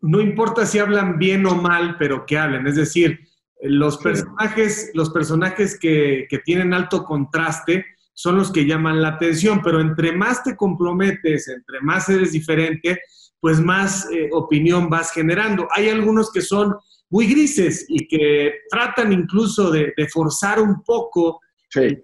[0.00, 2.66] no importa si hablan bien o mal, pero que hablen.
[2.66, 3.20] Es decir,
[3.60, 7.84] los personajes, los personajes que, tienen alto contraste
[8.14, 13.00] son los que llaman la atención, pero entre más te comprometes, entre más eres diferente,
[13.40, 15.68] pues más eh, opinión vas generando.
[15.72, 16.76] Hay algunos que son
[17.10, 21.40] muy grises y que tratan incluso de, forzar un poco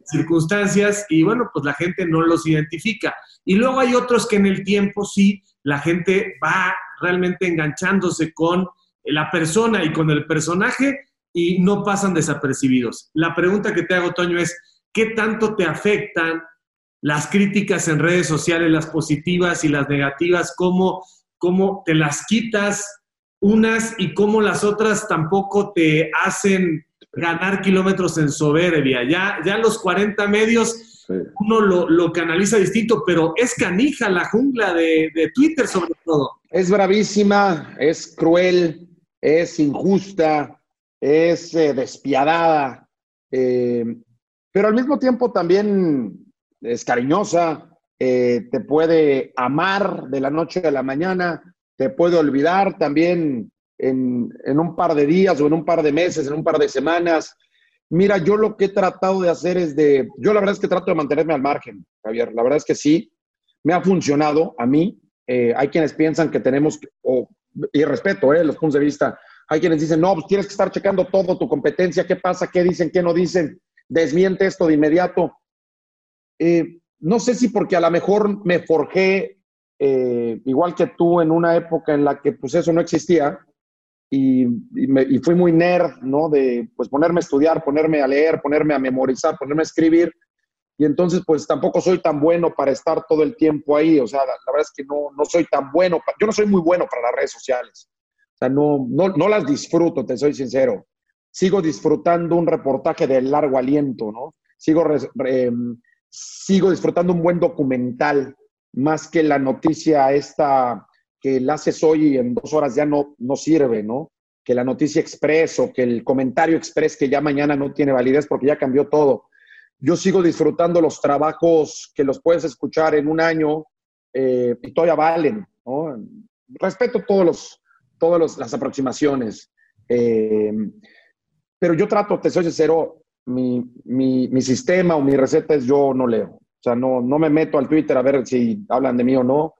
[0.05, 3.15] circunstancias y bueno, pues la gente no los identifica.
[3.45, 8.67] Y luego hay otros que en el tiempo sí la gente va realmente enganchándose con
[9.05, 13.11] la persona y con el personaje y no pasan desapercibidos.
[13.15, 14.57] La pregunta que te hago, Toño, es,
[14.93, 16.43] ¿qué tanto te afectan
[17.03, 20.55] las críticas en redes sociales, las positivas y las negativas?
[20.57, 21.05] ¿Cómo,
[21.39, 22.87] cómo te las quitas
[23.45, 26.83] unas y cómo las otras tampoco te hacen
[27.13, 29.05] ganar kilómetros en soberbia?
[29.05, 30.95] Ya, ya los 40 medios
[31.41, 36.31] uno lo, canaliza distinto, pero es canija la jungla de, Twitter sobre todo.
[36.51, 38.89] Es bravísima, es cruel,
[39.21, 40.59] es injusta,
[40.99, 42.89] es eh, despiadada,
[43.31, 43.85] eh,
[44.51, 46.33] pero al mismo tiempo también
[46.63, 47.69] es cariñosa,
[47.99, 54.33] eh, te puede amar de la noche a la mañana, te puede olvidar también en,
[54.45, 56.69] en, un par de días o en un par de meses, en un par de
[56.69, 57.37] semanas.
[57.91, 60.69] Mira, yo lo que he tratado de hacer es de, yo la verdad es que
[60.69, 63.13] trato de mantenerme al margen, Javier, la verdad es que sí,
[63.63, 65.01] me ha funcionado a mí.
[65.27, 67.29] Eh, hay quienes piensan que tenemos, o,
[67.73, 69.19] y respeto eh, los puntos de vista,
[69.49, 72.63] hay quienes dicen, no, pues tienes que estar checando todo tu competencia, qué pasa, qué
[72.63, 75.37] dicen, qué no dicen, desmiente esto de inmediato.
[76.39, 79.34] Eh, no sé si porque a lo mejor me forjé,
[79.79, 83.39] eh, igual que tú, en una época en la que pues eso no existía,
[84.11, 86.29] y, y, fui muy nerd, ¿no?
[86.29, 90.13] De pues ponerme a estudiar, ponerme a leer, ponerme a memorizar, ponerme a escribir.
[90.79, 93.99] Y entonces pues tampoco soy tan bueno para estar todo el tiempo ahí.
[93.99, 96.47] O sea, la, la verdad es que no, no soy tan bueno, yo no soy
[96.47, 97.89] muy bueno para las redes sociales.
[98.35, 100.87] O sea, no, no, no las disfruto, te soy sincero.
[101.31, 104.35] Sigo disfrutando un reportaje de largo aliento, ¿no?
[104.57, 104.85] Sigo
[105.25, 105.51] eh,
[106.09, 108.37] sigo disfrutando un buen documental
[108.77, 110.87] más que la noticia esta
[111.21, 114.13] que la haces hoy y en dos horas ya no, no sirve, ¿no?
[114.45, 118.27] Que la noticia express o que el comentario express que ya mañana no tiene validez
[118.27, 119.29] porque ya cambió todo.
[119.79, 123.65] Yo sigo disfrutando los trabajos que los puedes escuchar en un año
[124.13, 125.97] eh, y todavía valen, ¿no?
[126.49, 127.63] Respeto todos los,
[127.99, 129.51] todas las aproximaciones.
[129.89, 130.53] Eh,
[131.59, 135.95] pero yo trato, te soy sincero, mi, mi, mi, sistema o mi receta es yo
[135.95, 136.39] no leo.
[136.65, 139.55] Sea, no, no me meto al Twitter a ver si hablan de mí o no,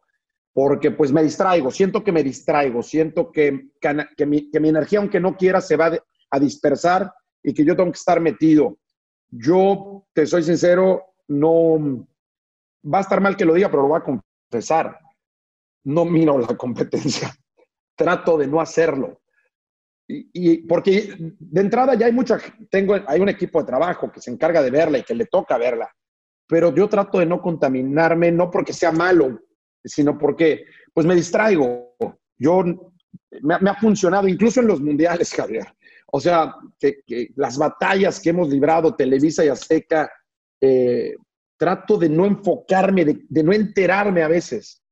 [0.55, 3.73] porque pues me distraigo, siento que me distraigo, siento que,
[4.17, 5.93] que, mi, que mi, energía, aunque no quiera, se va
[6.31, 8.79] a dispersar y que yo tengo que estar metido.
[9.29, 12.09] Yo, te soy sincero, no,
[12.83, 14.99] va a estar mal que lo diga, pero lo voy a confesar.
[15.85, 17.35] No miro la competencia.
[17.95, 19.21] Trato de no hacerlo.
[20.09, 22.39] Y, porque de entrada ya hay mucha,
[22.71, 25.59] tengo, hay un equipo de trabajo que se encarga de verla y que le toca
[25.59, 25.95] verla,
[26.47, 29.41] pero yo trato de no contaminarme, no porque sea malo,
[29.85, 31.97] sino porque pues me distraigo.
[32.37, 32.63] Yo,
[33.43, 35.67] me, ha funcionado incluso en los mundiales, Javier.
[36.13, 37.03] O sea, que,
[37.37, 40.11] las batallas que hemos librado, Televisa y Azteca,
[40.61, 41.15] eh,
[41.57, 44.83] trato de no enfocarme, de, de no enterarme a veces,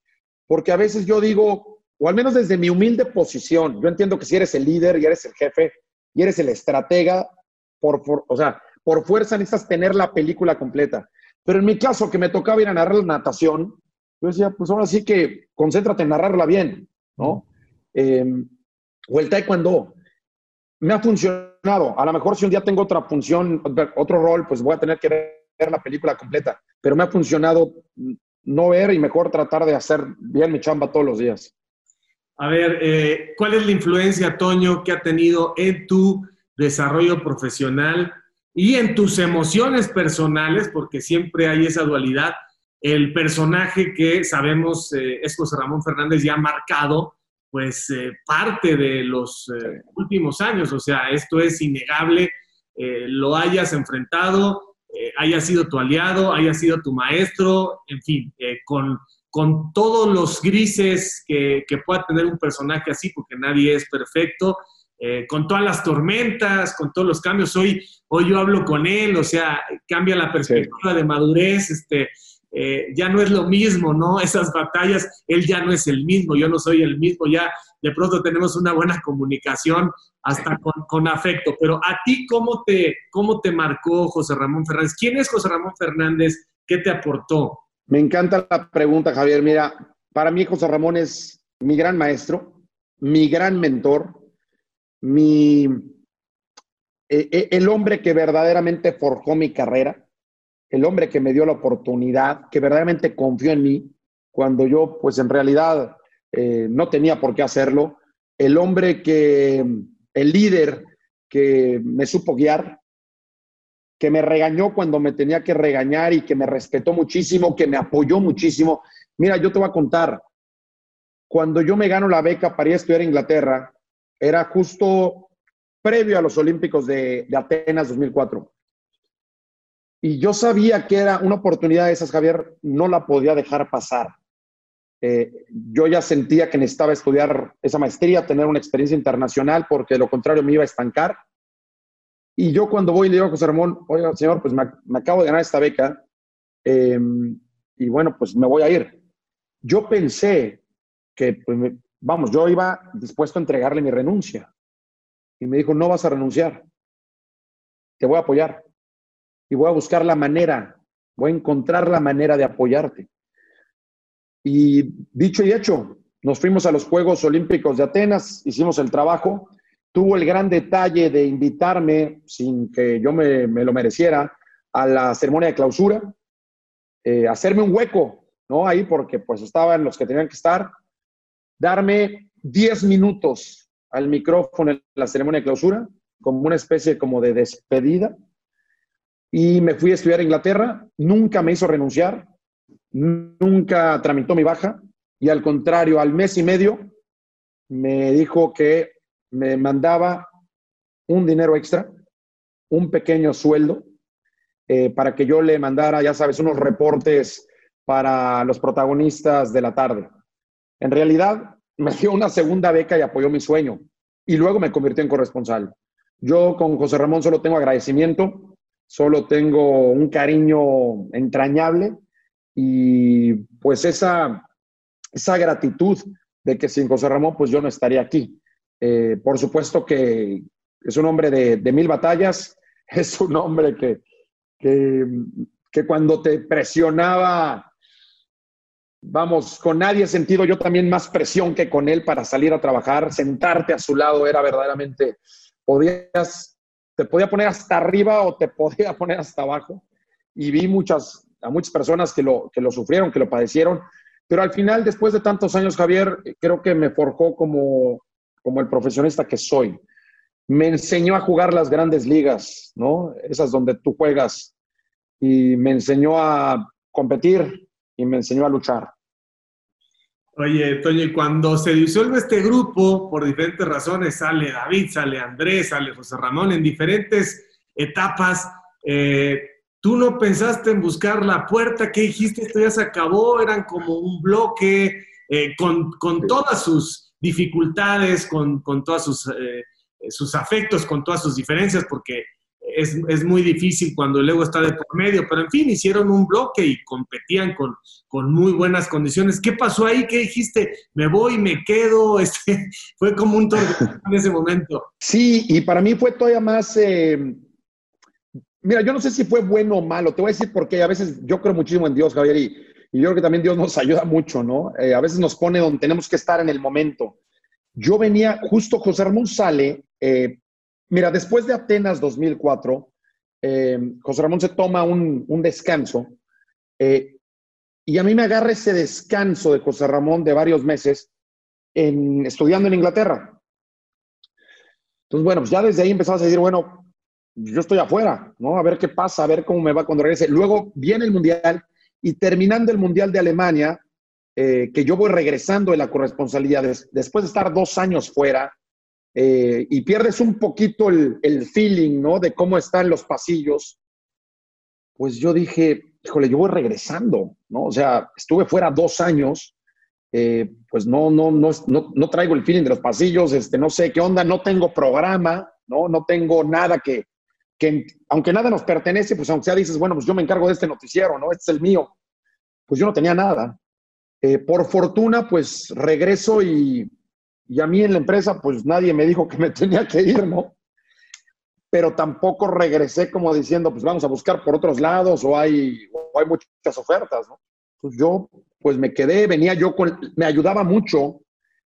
[0.46, 4.24] porque a veces yo digo, o al menos desde mi humilde posición, yo entiendo que
[4.24, 5.72] si eres el líder y eres el jefe
[6.14, 7.28] y eres el estratega,
[7.80, 11.09] por, o sea, por fuerza necesitas tener la película completa.
[11.45, 13.74] Pero en mi caso, que me tocaba ir a narrar la natación,
[14.20, 17.47] yo decía, pues ahora sí que concéntrate en narrarla bien, ¿no?
[17.93, 18.49] Em,
[19.09, 19.95] o el taekwondo.
[20.80, 21.99] Me ha funcionado.
[21.99, 23.62] A lo mejor si un día tengo otra función,
[23.97, 26.61] otro rol, pues voy a tener que ver la película completa.
[26.80, 27.72] Pero me ha funcionado
[28.45, 31.57] no ver y mejor tratar de hacer bien mi chamba todos los días.
[32.38, 36.26] A ver, eh, ¿cuál es la influencia, Toño, que ha tenido en tu
[36.57, 38.12] desarrollo profesional
[38.55, 40.70] y en tus emociones personales?
[40.72, 42.34] Porque siempre hay esa dualidad.
[42.80, 47.14] El personaje que sabemos eh, es José Ramón Fernández ya marcado,
[47.50, 49.46] pues eh, parte de los
[49.94, 50.72] últimos años.
[50.72, 52.30] O sea, esto es innegable.
[52.76, 54.76] lo hayas enfrentado,
[55.18, 58.34] haya sido tu aliado, haya sido tu maestro, en fin,
[58.64, 58.98] con
[59.32, 64.59] con todos los grises que, pueda tener un personaje así, porque nadie es perfecto,
[65.05, 67.57] eh, con todas las tormentas, con todos los cambios.
[67.57, 72.09] Hoy, hoy yo hablo con él, o sea, cambia la perspectiva de madurez, este,
[72.53, 74.20] eh, ya no es lo mismo, ¿no?
[74.20, 77.50] Esas batallas, él ya no es el mismo, yo no soy el mismo, ya
[77.82, 79.90] de pronto tenemos una buena comunicación,
[80.22, 81.57] hasta con, con afecto.
[81.59, 84.94] Pero a ti, ¿cómo te, ¿cómo te marcó José Ramón Fernández?
[84.96, 86.46] ¿Quién es José Ramón Fernández?
[86.64, 87.59] ¿Qué te aportó?
[87.88, 89.42] Me encanta la pregunta, Javier.
[89.42, 89.74] Mira,
[90.14, 92.62] para mí José Ramón es mi gran maestro,
[93.00, 94.21] mi gran mentor,
[95.03, 95.64] mi,
[97.09, 100.09] e, e, el hombre que verdaderamente forjó mi carrera,
[100.70, 103.92] el hombre que me dio la oportunidad, que verdaderamente confió en mí
[104.30, 105.96] cuando yo, pues en realidad,
[106.32, 107.98] eh, no tenía por qué hacerlo,
[108.38, 109.64] el hombre que,
[110.14, 110.84] el líder
[111.28, 112.80] que me supo guiar,
[113.98, 117.76] que me regañó cuando me tenía que regañar y que me respetó muchísimo, que me
[117.76, 118.82] apoyó muchísimo.
[119.18, 120.20] Mira, yo te voy a contar,
[121.28, 123.74] cuando yo me gano la beca para ir a estudiar a Inglaterra,
[124.22, 125.30] era justo
[125.82, 128.52] previo a los Olímpicos de, Atenas 2004.
[130.00, 134.14] Y yo sabía que era una oportunidad de esas, Javier, no la podía dejar pasar.
[135.00, 139.98] Eh, yo ya sentía que necesitaba estudiar esa maestría, tener una experiencia internacional, porque de
[139.98, 141.16] lo contrario me iba a estancar.
[142.36, 144.62] Y yo cuando voy le digo a José Ramón, oiga, señor, pues me,
[144.98, 146.00] acabo de ganar esta beca
[146.62, 147.40] em,
[147.76, 149.02] y bueno, pues me voy a ir.
[149.62, 150.62] Yo pensé
[151.16, 151.72] que, pues,
[152.03, 154.53] vamos, yo iba dispuesto a entregarle mi renuncia.
[155.40, 156.64] y me dijo, no vas a renunciar,
[157.98, 158.64] te voy a apoyar
[159.50, 160.80] y voy a buscar la manera,
[161.16, 163.09] voy a encontrar la manera de apoyarte.
[164.44, 169.48] Y dicho y hecho, nos fuimos a los Juegos Olímpicos de Atenas, hicimos el trabajo,
[169.90, 174.32] tuvo el gran detalle de invitarme, sin que yo me, lo mereciera,
[174.72, 176.14] a la ceremonia de clausura,
[177.05, 178.66] eh, hacerme un hueco, ¿no?
[178.66, 180.70] Ahí porque pues estaban los que tenían que estar,
[181.62, 185.88] darme 10 minutos al micrófono en la ceremonia de clausura,
[186.20, 188.16] como una especie como de despedida,
[189.30, 192.26] y me fui a estudiar a Inglaterra, nunca me hizo renunciar,
[192.90, 194.82] nunca tramitó mi baja,
[195.20, 196.80] y al contrario, al mes y medio
[197.68, 198.90] me dijo que
[199.30, 200.28] me mandaba
[201.06, 201.88] un dinero extra,
[202.70, 203.84] un pequeño sueldo,
[204.66, 207.46] eh, para que yo le mandara, ya sabes, unos reportes
[207.84, 210.08] para los protagonistas de la tarde.
[210.83, 213.78] En realidad, me dio una segunda beca y apoyó mi sueño.
[214.26, 215.72] Y luego me convirtió en corresponsal.
[216.18, 218.57] Yo con José Ramón solo tengo agradecimiento,
[218.89, 221.97] solo tengo un cariño entrañable
[222.53, 224.45] y pues esa,
[225.12, 225.99] esa gratitud
[226.43, 228.41] de que sin José Ramón pues yo no estaría aquí.
[228.80, 230.43] Eh, por supuesto que
[230.80, 232.59] es un hombre de, mil batallas,
[232.89, 234.01] es un hombre que,
[234.59, 237.71] que, cuando te presionaba,
[239.03, 242.61] vamos, con nadie he sentido yo también más presión que con él para salir a
[242.61, 245.18] trabajar, sentarte a su lado era verdaderamente,
[245.64, 246.57] podías,
[246.96, 249.82] te podía poner hasta arriba o te podía poner hasta abajo.
[250.34, 253.82] Y vi muchas, a muchas personas que lo, que lo sufrieron, que lo padecieron,
[254.28, 258.00] pero al final, después de tantos años, Javier, creo que me forjó como,
[258.42, 259.78] como el profesionista que soy.
[260.48, 263.14] Me enseñó a jugar las grandes ligas, ¿no?
[263.24, 264.55] Esas donde tú juegas.
[265.20, 268.93] Y me enseñó a competir y me enseñó a luchar.
[270.34, 275.68] Oye, Toño, y cuando se disuelve este grupo, por diferentes razones, sale David, sale Andrés,
[275.68, 278.51] sale José Ramón, en diferentes etapas,
[278.82, 279.43] eh,
[279.80, 281.93] ¿tú no pensaste en buscar la puerta?
[281.93, 282.43] ¿Qué dijiste?
[282.43, 288.62] Esto ya se acabó, eran como un bloque, eh, con, con todas sus dificultades, con,
[288.62, 289.64] con todos sus, eh,
[290.09, 292.24] sus afectos, con todas sus diferencias, porque
[292.76, 296.10] es, es, muy difícil cuando el ego está de por medio, pero en fin, hicieron
[296.10, 297.74] un bloque y competían con,
[298.08, 299.40] con muy buenas condiciones.
[299.40, 300.06] ¿Qué pasó ahí?
[300.06, 300.74] ¿Qué dijiste?
[300.94, 302.20] ¿Me voy, me quedo?
[302.20, 304.84] Este, fue como un torneo en ese momento.
[304.98, 306.76] Sí, y para mí fue todavía más...
[306.76, 307.34] Eh,
[308.62, 310.86] mira, yo no sé si fue bueno o malo, te voy a decir porque a
[310.86, 312.56] veces yo creo muchísimo en Dios, Javier, y
[312.92, 314.72] y yo creo que también Dios nos ayuda mucho, ¿no?
[314.78, 317.18] Eh, a veces nos pone donde tenemos que estar en el momento.
[317.74, 320.38] Yo venía, justo José Ramón sale, eh,
[320.93, 322.88] mira, después de Atenas 2004,
[323.43, 326.07] eh, José Ramón se toma un, descanso
[327.84, 331.11] y a mí me agarra ese descanso de José Ramón de varios meses
[331.74, 333.40] estudiando en Inglaterra.
[335.05, 336.82] Entonces, bueno, pues ya desde ahí empezamos a decir, bueno,
[337.34, 338.57] yo estoy afuera, ¿no?
[338.57, 340.28] A ver qué pasa, a ver cómo me va cuando regrese.
[340.28, 341.64] Luego viene el Mundial
[342.01, 343.80] y terminando el Mundial de Alemania,
[344.34, 348.53] eh, que yo voy regresando de la corresponsabilidad después de estar dos años fuera,
[349.14, 352.18] eh, y pierdes un poquito el, feeling, ¿no?
[352.18, 353.78] De cómo están los pasillos,
[354.94, 357.64] pues yo dije, híjole, yo voy regresando, ¿no?
[357.64, 359.54] O sea, estuve fuera dos años,
[360.12, 363.92] eh, pues no, no, no, no, traigo el feeling de los pasillos, este, no sé
[363.92, 365.88] qué onda, no tengo programa, ¿no?
[365.88, 367.06] No tengo nada que,
[367.58, 370.54] que aunque nada nos pertenece, pues aunque sea dices, bueno, pues yo me encargo de
[370.54, 371.32] este noticiero, ¿no?
[371.32, 371.96] Este es el mío.
[372.66, 373.58] Pues yo no tenía nada.
[374.22, 376.90] Eh, por fortuna, pues regreso y,
[377.49, 380.26] y a mí en la empresa, pues nadie me dijo que me tenía que ir,
[380.26, 380.55] ¿no?
[381.70, 386.18] Pero tampoco regresé como diciendo, pues vamos a buscar por otros lados o hay, o
[386.18, 387.40] hay muchas ofertas, ¿no?
[387.80, 388.28] Pues yo,
[388.61, 391.20] pues me quedé, venía yo con, me ayudaba mucho.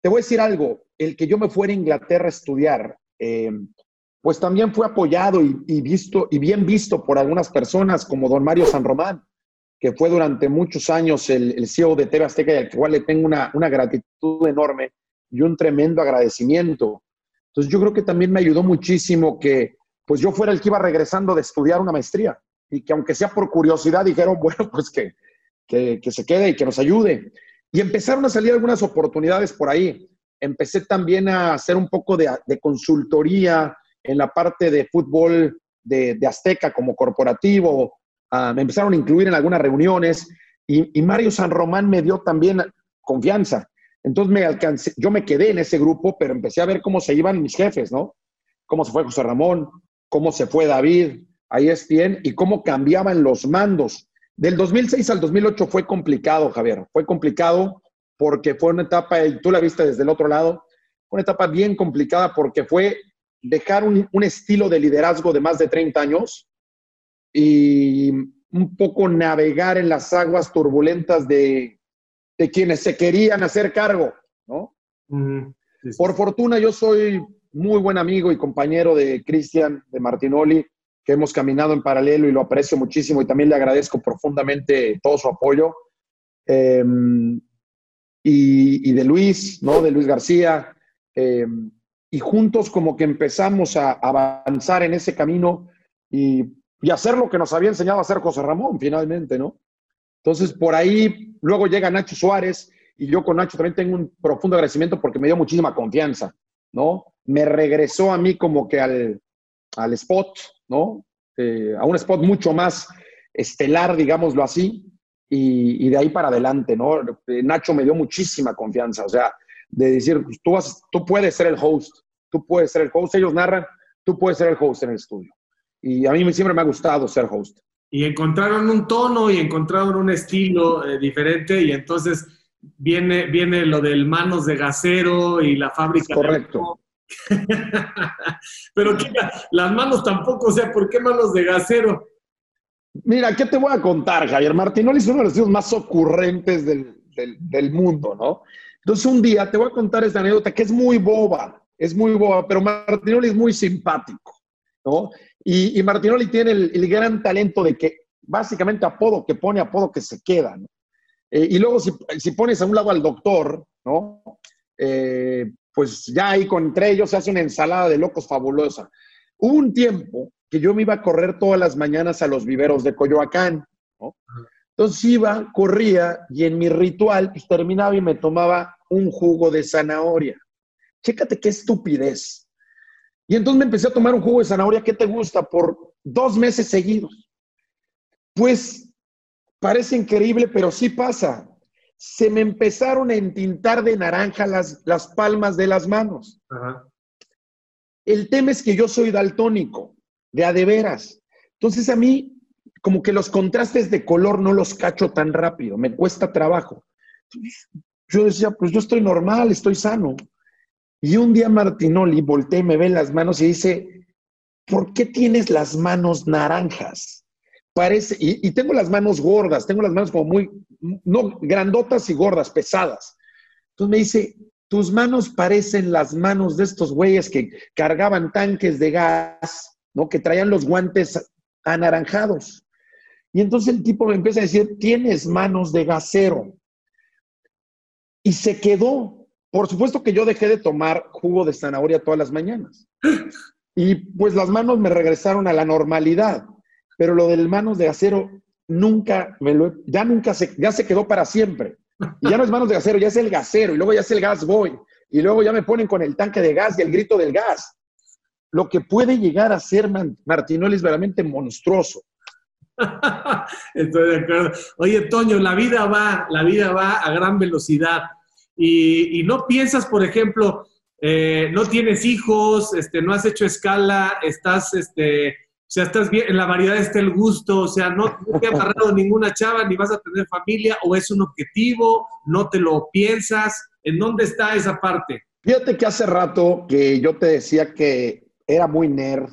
[0.03, 3.51] Te voy a decir algo, el que yo me fuera a Inglaterra a estudiar, eh,
[4.25, 8.65] pues también fue apoyado y, visto, y bien visto por algunas personas como don Mario
[8.65, 9.23] San Román,
[9.79, 13.27] que fue durante muchos años el, CEO de TV Azteca y al cual le tengo
[13.27, 14.93] una, gratitud enorme
[15.35, 17.03] y un tremendo agradecimiento.
[17.49, 19.75] Entonces yo creo que también me ayudó muchísimo que
[20.05, 22.39] pues yo fuera el que iba regresando de estudiar una maestría
[22.71, 25.15] y que aunque sea por curiosidad dijeron, bueno, pues que,
[25.67, 27.33] que, se quede y que nos ayude.
[27.73, 30.09] Y empezaron a salir algunas oportunidades por ahí.
[30.41, 32.29] Empecé también a hacer un poco de,
[32.61, 37.95] consultoría, en la parte de fútbol de, Azteca como corporativo,
[38.31, 40.29] ah, me empezaron a incluir en algunas reuniones
[40.67, 42.63] y, Mario San Román me dio también
[43.01, 43.69] confianza.
[44.05, 47.15] Entonces me alcancé, yo me quedé en ese grupo, pero empecé a ver cómo se
[47.15, 48.15] iban mis jefes, ¿no?
[48.67, 49.69] Cómo se fue José Ramón,
[50.11, 54.09] cómo se fue David, ahí es bien, y cómo cambiaban los mandos.
[54.37, 56.87] Del 2006 al 2008 fue complicado, Javier.
[56.93, 57.83] Fue complicado
[58.19, 60.65] porque fue una etapa, y tú la viste desde el otro lado,
[61.11, 62.99] una etapa bien complicada porque fue
[63.41, 66.49] dejar un, un, estilo de liderazgo de más de 30 años
[67.33, 71.79] y un poco navegar en las aguas turbulentas de,
[72.39, 74.13] de quienes se querían hacer cargo,
[74.47, 74.77] ¿no?
[75.09, 75.99] Sí, sí.
[75.99, 80.67] Por fortuna yo soy muy buen amigo y compañero de Cristian, de Martinoli,
[81.05, 85.19] que hemos caminado en paralelo y lo aprecio muchísimo y también le agradezco profundamente todo
[85.19, 85.75] su apoyo.
[86.47, 86.85] Eh,
[88.27, 89.83] y, y, de Luis, ¿no?
[89.83, 90.75] De Luis García.
[91.15, 91.47] Eh,
[92.11, 95.69] y juntos como que empezamos a avanzar en ese camino
[96.11, 96.45] y,
[96.81, 99.61] y, hacer lo que nos había enseñado a hacer José Ramón, finalmente, ¿no?
[100.25, 104.57] Entonces, por ahí luego llega Nacho Suárez y yo con Nacho también tengo un profundo
[104.57, 106.35] agradecimiento porque me dio muchísima confianza,
[106.73, 107.05] ¿no?
[107.27, 109.21] Me regresó a mí como que al,
[109.77, 111.05] al spot, ¿no?
[111.37, 112.89] Eh, a un spot mucho más
[113.35, 114.91] estelar, digámoslo así,
[115.29, 117.01] y, de ahí para adelante, ¿no?
[117.27, 119.35] Eh, Nacho me dio muchísima confianza, o sea,
[119.69, 121.95] de decir, pues, tú, vas, tú puedes ser el host,
[122.31, 123.67] tú puedes ser el host, ellos narran,
[124.05, 125.35] tú puedes ser el host en el estudio.
[125.83, 127.59] Y a mí siempre me ha gustado ser host.
[127.91, 132.27] Y encontraron un tono y encontraron un estilo eh, diferente y entonces
[132.61, 136.07] viene, viene lo del manos de gasero y la fábrica.
[136.09, 136.81] Es correcto.
[138.75, 139.13] Pero ¿qué?
[139.53, 142.09] las manos tampoco, o sea, ¿por qué manos de gasero?
[143.05, 144.55] Mira, ¿qué te voy a contar, Javier?
[144.55, 148.43] Martinoli es uno de los tíos más ocurrentes del, del, del, mundo, ¿no?
[148.79, 152.13] Entonces, un día te voy a contar esta anécdota que es muy boba, es muy
[152.15, 154.41] boba, pero Martinoli es muy simpático,
[154.85, 155.11] ¿no?
[155.47, 160.23] Y, Martinoli tiene el, gran talento de que básicamente apodo que pone, apodo que se
[160.23, 160.57] queda.
[161.31, 164.23] Eh, y luego, si, si, pones a un lado al doctor, ¿no?
[164.79, 168.89] Eh, pues ya ahí con, entre ellos se hace una ensalada de locos fabulosa.
[169.37, 172.85] Hubo un tiempo que yo me iba a correr todas las mañanas a los viveros
[172.85, 173.67] de Coyoacán,
[174.01, 174.17] ¿no?
[174.77, 179.63] Entonces iba, corría y en mi ritual pues, terminaba y me tomaba un jugo de
[179.63, 180.37] zanahoria.
[181.03, 182.44] Chécate qué estupidez.
[183.27, 185.43] Y entonces me empecé a tomar un jugo de zanahoria, ¿qué te gusta?
[185.43, 187.31] Por dos meses seguidos.
[188.35, 188.91] Pues
[189.61, 191.49] parece increíble, pero sí pasa
[191.97, 196.43] se me empezaron a entintar de naranja las, las palmas de las manos.
[196.51, 196.87] Ajá.
[198.05, 199.97] El tema es que yo soy daltónico,
[200.31, 201.23] de a de veras.
[201.55, 202.39] Entonces a mí,
[202.83, 206.85] como que los contrastes de color no los cacho tan rápido, me cuesta trabajo.
[208.09, 210.17] Yo decía, pues yo estoy normal, estoy sano.
[211.05, 214.07] Y un día Martinoli voltea y me ve las manos y dice,
[214.67, 217.27] ¿por qué tienes las manos naranjas?
[217.75, 220.51] parece, y, tengo las manos gordas, tengo las manos como muy,
[220.81, 223.19] no, grandotas y gordas, pesadas.
[223.73, 224.37] Entonces me dice,
[224.69, 230.09] tus manos parecen las manos de estos güeyes que cargaban tanques de gas, ¿no?
[230.09, 231.31] Que traían los guantes
[231.65, 232.65] anaranjados.
[233.31, 236.57] Y entonces el tipo me empieza a decir, tienes manos de gasero.
[238.23, 239.24] Y se quedó.
[239.55, 242.89] Por supuesto que yo dejé de tomar jugo de zanahoria todas las mañanas.
[243.77, 246.45] Y pues las manos me regresaron a la normalidad
[246.97, 248.31] pero lo del manos de acero
[248.69, 251.77] nunca me lo, ya nunca se, ya se quedó para siempre.
[252.21, 254.11] Y ya no es manos de acero, ya es el gasero, y luego ya es
[254.11, 254.77] el gas boy,
[255.11, 257.77] y luego ya me ponen con el tanque de gas y el grito del gas.
[258.53, 259.89] Lo que puede llegar a ser
[260.25, 262.03] Martinoli es verdaderamente monstruoso.
[263.75, 264.53] Estoy de acuerdo.
[264.79, 268.03] Oye, Toño, la vida va, la vida va a gran velocidad.
[268.57, 270.67] Y, no piensas, por ejemplo,
[271.01, 276.27] eh, no tienes hijos, este, no has hecho escala, estás este, o sea, estás bien,
[276.29, 279.67] en la variedad está el gusto, o sea, no, no te ha agarrado ninguna chava,
[279.67, 283.71] ni vas a tener familia, o es un objetivo, no te lo piensas.
[283.83, 285.23] ¿En dónde está esa parte?
[285.43, 289.31] Fíjate que hace rato que yo te decía que era muy nerd,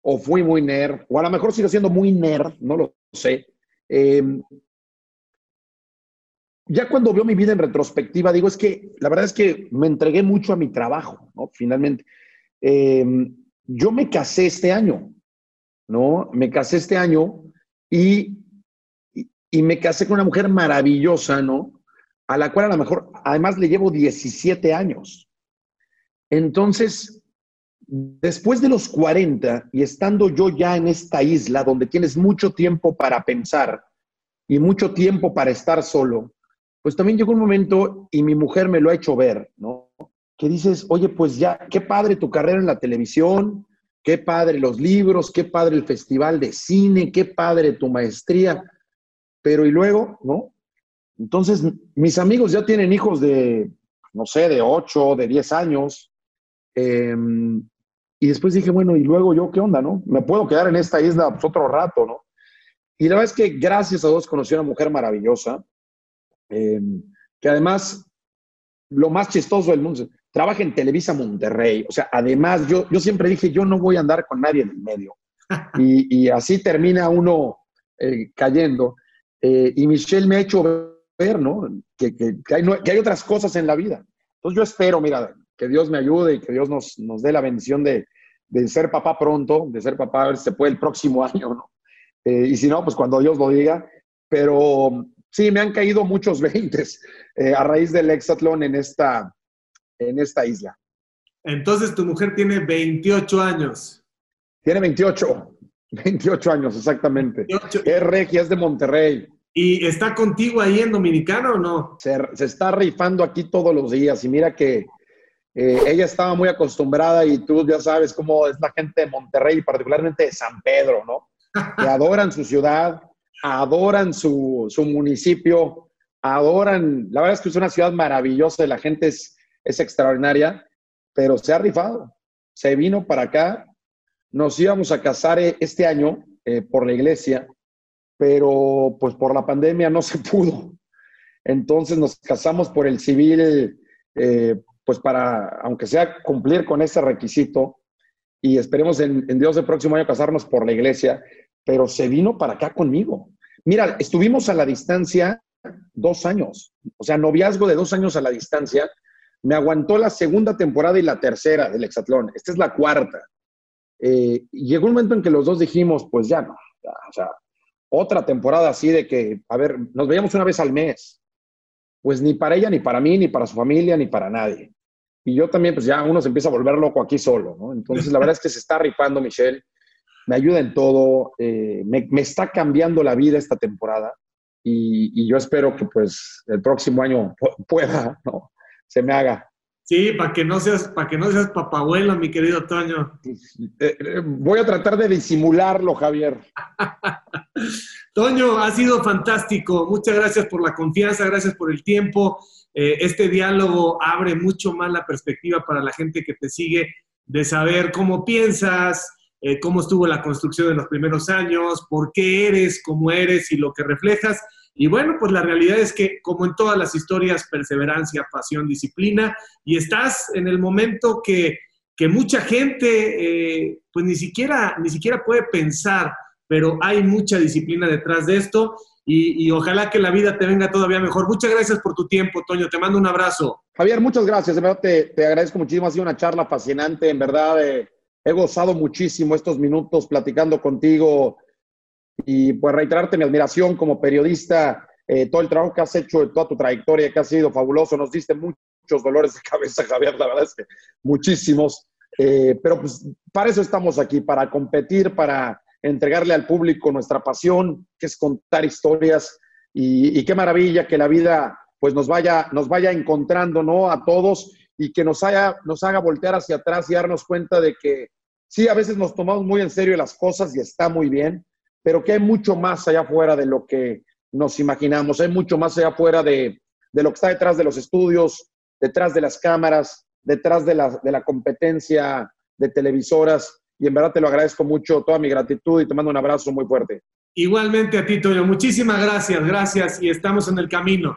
[0.00, 3.46] o fui muy nerd, o a lo mejor sigo siendo muy nerd, no lo sé.
[3.88, 4.22] Eh,
[6.72, 9.86] ya cuando veo mi vida en retrospectiva, digo, es que la verdad es que me
[9.86, 11.50] entregué mucho a mi trabajo, ¿no?
[11.52, 12.06] Finalmente.
[12.62, 13.04] Eh,
[13.66, 15.12] yo me casé este año,
[15.86, 16.30] ¿no?
[16.32, 17.44] Me casé este año
[17.90, 18.38] y,
[19.50, 21.82] y, me casé con una mujer maravillosa, ¿no?
[22.26, 25.28] A la cual a lo mejor, además le llevo 17 años.
[26.30, 27.22] Entonces,
[27.86, 32.96] después de los 40 y estando yo ya en esta isla donde tienes mucho tiempo
[32.96, 33.84] para pensar
[34.48, 36.32] y mucho tiempo para estar solo,
[36.82, 39.90] pues también llegó un momento y mi mujer me lo ha hecho ver, ¿no?
[40.36, 43.66] Que dices, oye, pues ya, qué padre tu carrera en la televisión,
[44.02, 48.64] Qué padre los libros, qué padre el festival de cine, qué padre tu maestría.
[49.42, 50.52] Pero y luego, ¿no?
[51.18, 51.62] Entonces,
[51.94, 53.70] mis amigos ya tienen hijos de,
[54.12, 56.12] no sé, de 8, de 10 años.
[56.74, 57.14] Eh,
[58.18, 60.02] y después dije, bueno, ¿y luego yo qué onda, no?
[60.04, 62.22] Me puedo quedar en esta isla pues, otro rato, ¿no?
[62.98, 65.64] Y la verdad es que gracias a Dios conocí a una mujer maravillosa,
[66.52, 66.80] eh,
[67.40, 68.06] que además,
[68.90, 71.84] lo más chistoso del mundo, trabaja en Televisa Monterrey.
[71.88, 74.70] O sea, además, yo, yo siempre dije, yo no voy a andar con nadie en
[74.70, 75.16] el medio.
[75.78, 77.58] Y, así termina uno
[77.98, 78.96] eh, cayendo.
[79.40, 81.68] Eh, y Michelle me ha hecho ver, ¿no?
[81.96, 82.06] Que,
[82.50, 84.04] hay, que, hay, otras cosas en la vida.
[84.36, 87.42] Entonces yo espero, mira, que Dios me ayude y que Dios nos, nos dé la
[87.42, 88.06] bendición de,
[88.48, 91.54] de, ser papá pronto, de ser papá, a ver si se puede el próximo año,
[91.54, 91.70] ¿no?
[92.24, 93.86] Eh, y si no, pues cuando Dios lo diga.
[94.28, 97.00] Pero sí, me han caído muchos veintes
[97.56, 99.34] a raíz del hexatlón en esta,
[99.98, 100.78] en esta isla.
[101.44, 104.04] Entonces tu mujer tiene 28 años.
[104.62, 105.56] Tiene 28,
[105.90, 107.46] 28 años exactamente.
[107.84, 109.28] Es regia, es de Monterrey.
[109.54, 111.96] ¿Y está contigo ahí en Dominicana o no?
[111.98, 114.86] Se, está rifando aquí todos los días y mira que
[115.54, 119.60] eh, ella estaba muy acostumbrada y tú ya sabes cómo es la gente de Monterrey,
[119.60, 121.28] particularmente de San Pedro, ¿no?
[121.76, 123.02] Que adoran su ciudad,
[123.42, 125.90] adoran su, su municipio,
[126.22, 130.66] adoran, la verdad es que es una ciudad maravillosa, la gente es es extraordinaria,
[131.14, 132.14] pero se ha rifado.
[132.54, 133.66] Se vino para acá,
[134.30, 137.46] nos íbamos a casar eh, este año eh, por la iglesia,
[138.16, 140.72] pero pues por la pandemia no se pudo.
[141.44, 143.78] Entonces nos casamos por el civil,
[144.14, 147.78] eh, pues para, aunque sea cumplir con ese requisito,
[148.44, 151.22] y esperemos en, en, Dios el próximo año casarnos por la iglesia,
[151.64, 153.30] pero se vino para acá conmigo.
[153.64, 155.42] Mira, estuvimos a la distancia
[155.92, 158.90] dos años, o sea, noviazgo de dos años a la distancia,
[159.42, 162.30] me aguantó la segunda temporada y la tercera del Hexatlón.
[162.34, 163.20] Esta es la cuarta.
[164.00, 167.30] Eh, llegó un momento en que los dos dijimos, pues ya no, o sea,
[167.88, 171.20] otra temporada así de que, a ver, nos veíamos una vez al mes.
[172.00, 174.72] Pues ni para ella, ni para mí, ni para su familia, ni para nadie.
[175.24, 177.72] Y yo también, pues ya uno se empieza a volver loco aquí solo, ¿no?
[177.72, 179.62] Entonces, la verdad es que se está rifando Michelle,
[180.26, 184.14] me ayuda en todo, eh, me, está cambiando la vida esta temporada
[184.64, 187.34] y, y, yo espero que pues el próximo año
[187.66, 188.52] pueda, ¿no?
[188.86, 189.48] se me haga.
[189.84, 193.20] Sí, para que no seas, para que no seas papabuelo, mi querido Toño.
[193.24, 196.38] Eh, eh, voy a tratar de disimularlo, Javier.
[198.14, 199.86] Toño, ha sido fantástico.
[199.90, 202.38] Muchas gracias por la confianza, gracias por el tiempo.
[202.74, 206.94] Este diálogo abre mucho más la perspectiva para la gente que te sigue
[207.26, 209.10] de saber cómo piensas,
[209.60, 213.72] cómo estuvo la construcción en los primeros años, por qué eres como eres y lo
[213.72, 214.40] que reflejas.
[214.74, 219.36] Y bueno, pues la realidad es que, como en todas las historias, perseverancia, pasión, disciplina,
[219.64, 221.58] y estás en el momento que,
[222.08, 222.88] mucha gente,
[223.68, 226.12] eh, pues ni siquiera, ni siquiera puede pensar,
[226.48, 228.74] pero hay mucha disciplina detrás de esto.
[229.04, 231.28] Y, ojalá que la vida te venga todavía mejor.
[231.28, 232.68] Muchas gracias por tu tiempo, Toño.
[232.68, 233.62] Te mando un abrazo.
[233.74, 234.56] Javier, muchas gracias.
[234.56, 235.86] De verdad te, te agradezco muchísimo.
[235.86, 237.08] Ha sido una charla fascinante.
[237.08, 237.88] En verdad, eh,
[238.24, 241.38] he gozado muchísimo estos minutos platicando contigo
[242.24, 246.48] y pues reiterarte mi admiración como periodista, eh, todo el trabajo que has hecho, toda
[246.48, 250.44] tu trayectoria que ha sido fabuloso, nos diste muchos dolores de cabeza, Javier, la verdad
[250.44, 250.64] es que
[251.02, 251.86] muchísimos,
[252.18, 257.86] eh, pero pues para eso estamos aquí, para competir, para entregarle al público nuestra pasión,
[257.98, 259.38] que es contar historias
[259.74, 263.90] y, qué maravilla que la vida pues nos vaya, nos vaya encontrando, ¿no?
[263.90, 267.74] A todos y que nos, haya, nos haga voltear hacia atrás y darnos cuenta de
[267.80, 268.08] que
[268.48, 271.44] sí, a veces nos tomamos muy en serio las cosas y está muy bien,
[271.82, 274.02] pero que hay mucho más allá afuera de lo que
[274.32, 276.60] nos imaginamos, hay mucho más allá afuera de,
[276.92, 278.50] lo que está detrás de los estudios,
[278.80, 283.60] detrás de las cámaras, detrás de la, de la competencia de televisoras.
[283.78, 286.52] Y en verdad te lo agradezco mucho, toda mi gratitud y te mando un abrazo
[286.52, 287.02] muy fuerte.
[287.34, 288.44] Igualmente a ti, Toño.
[288.44, 291.16] Muchísimas gracias, gracias y estamos en el camino.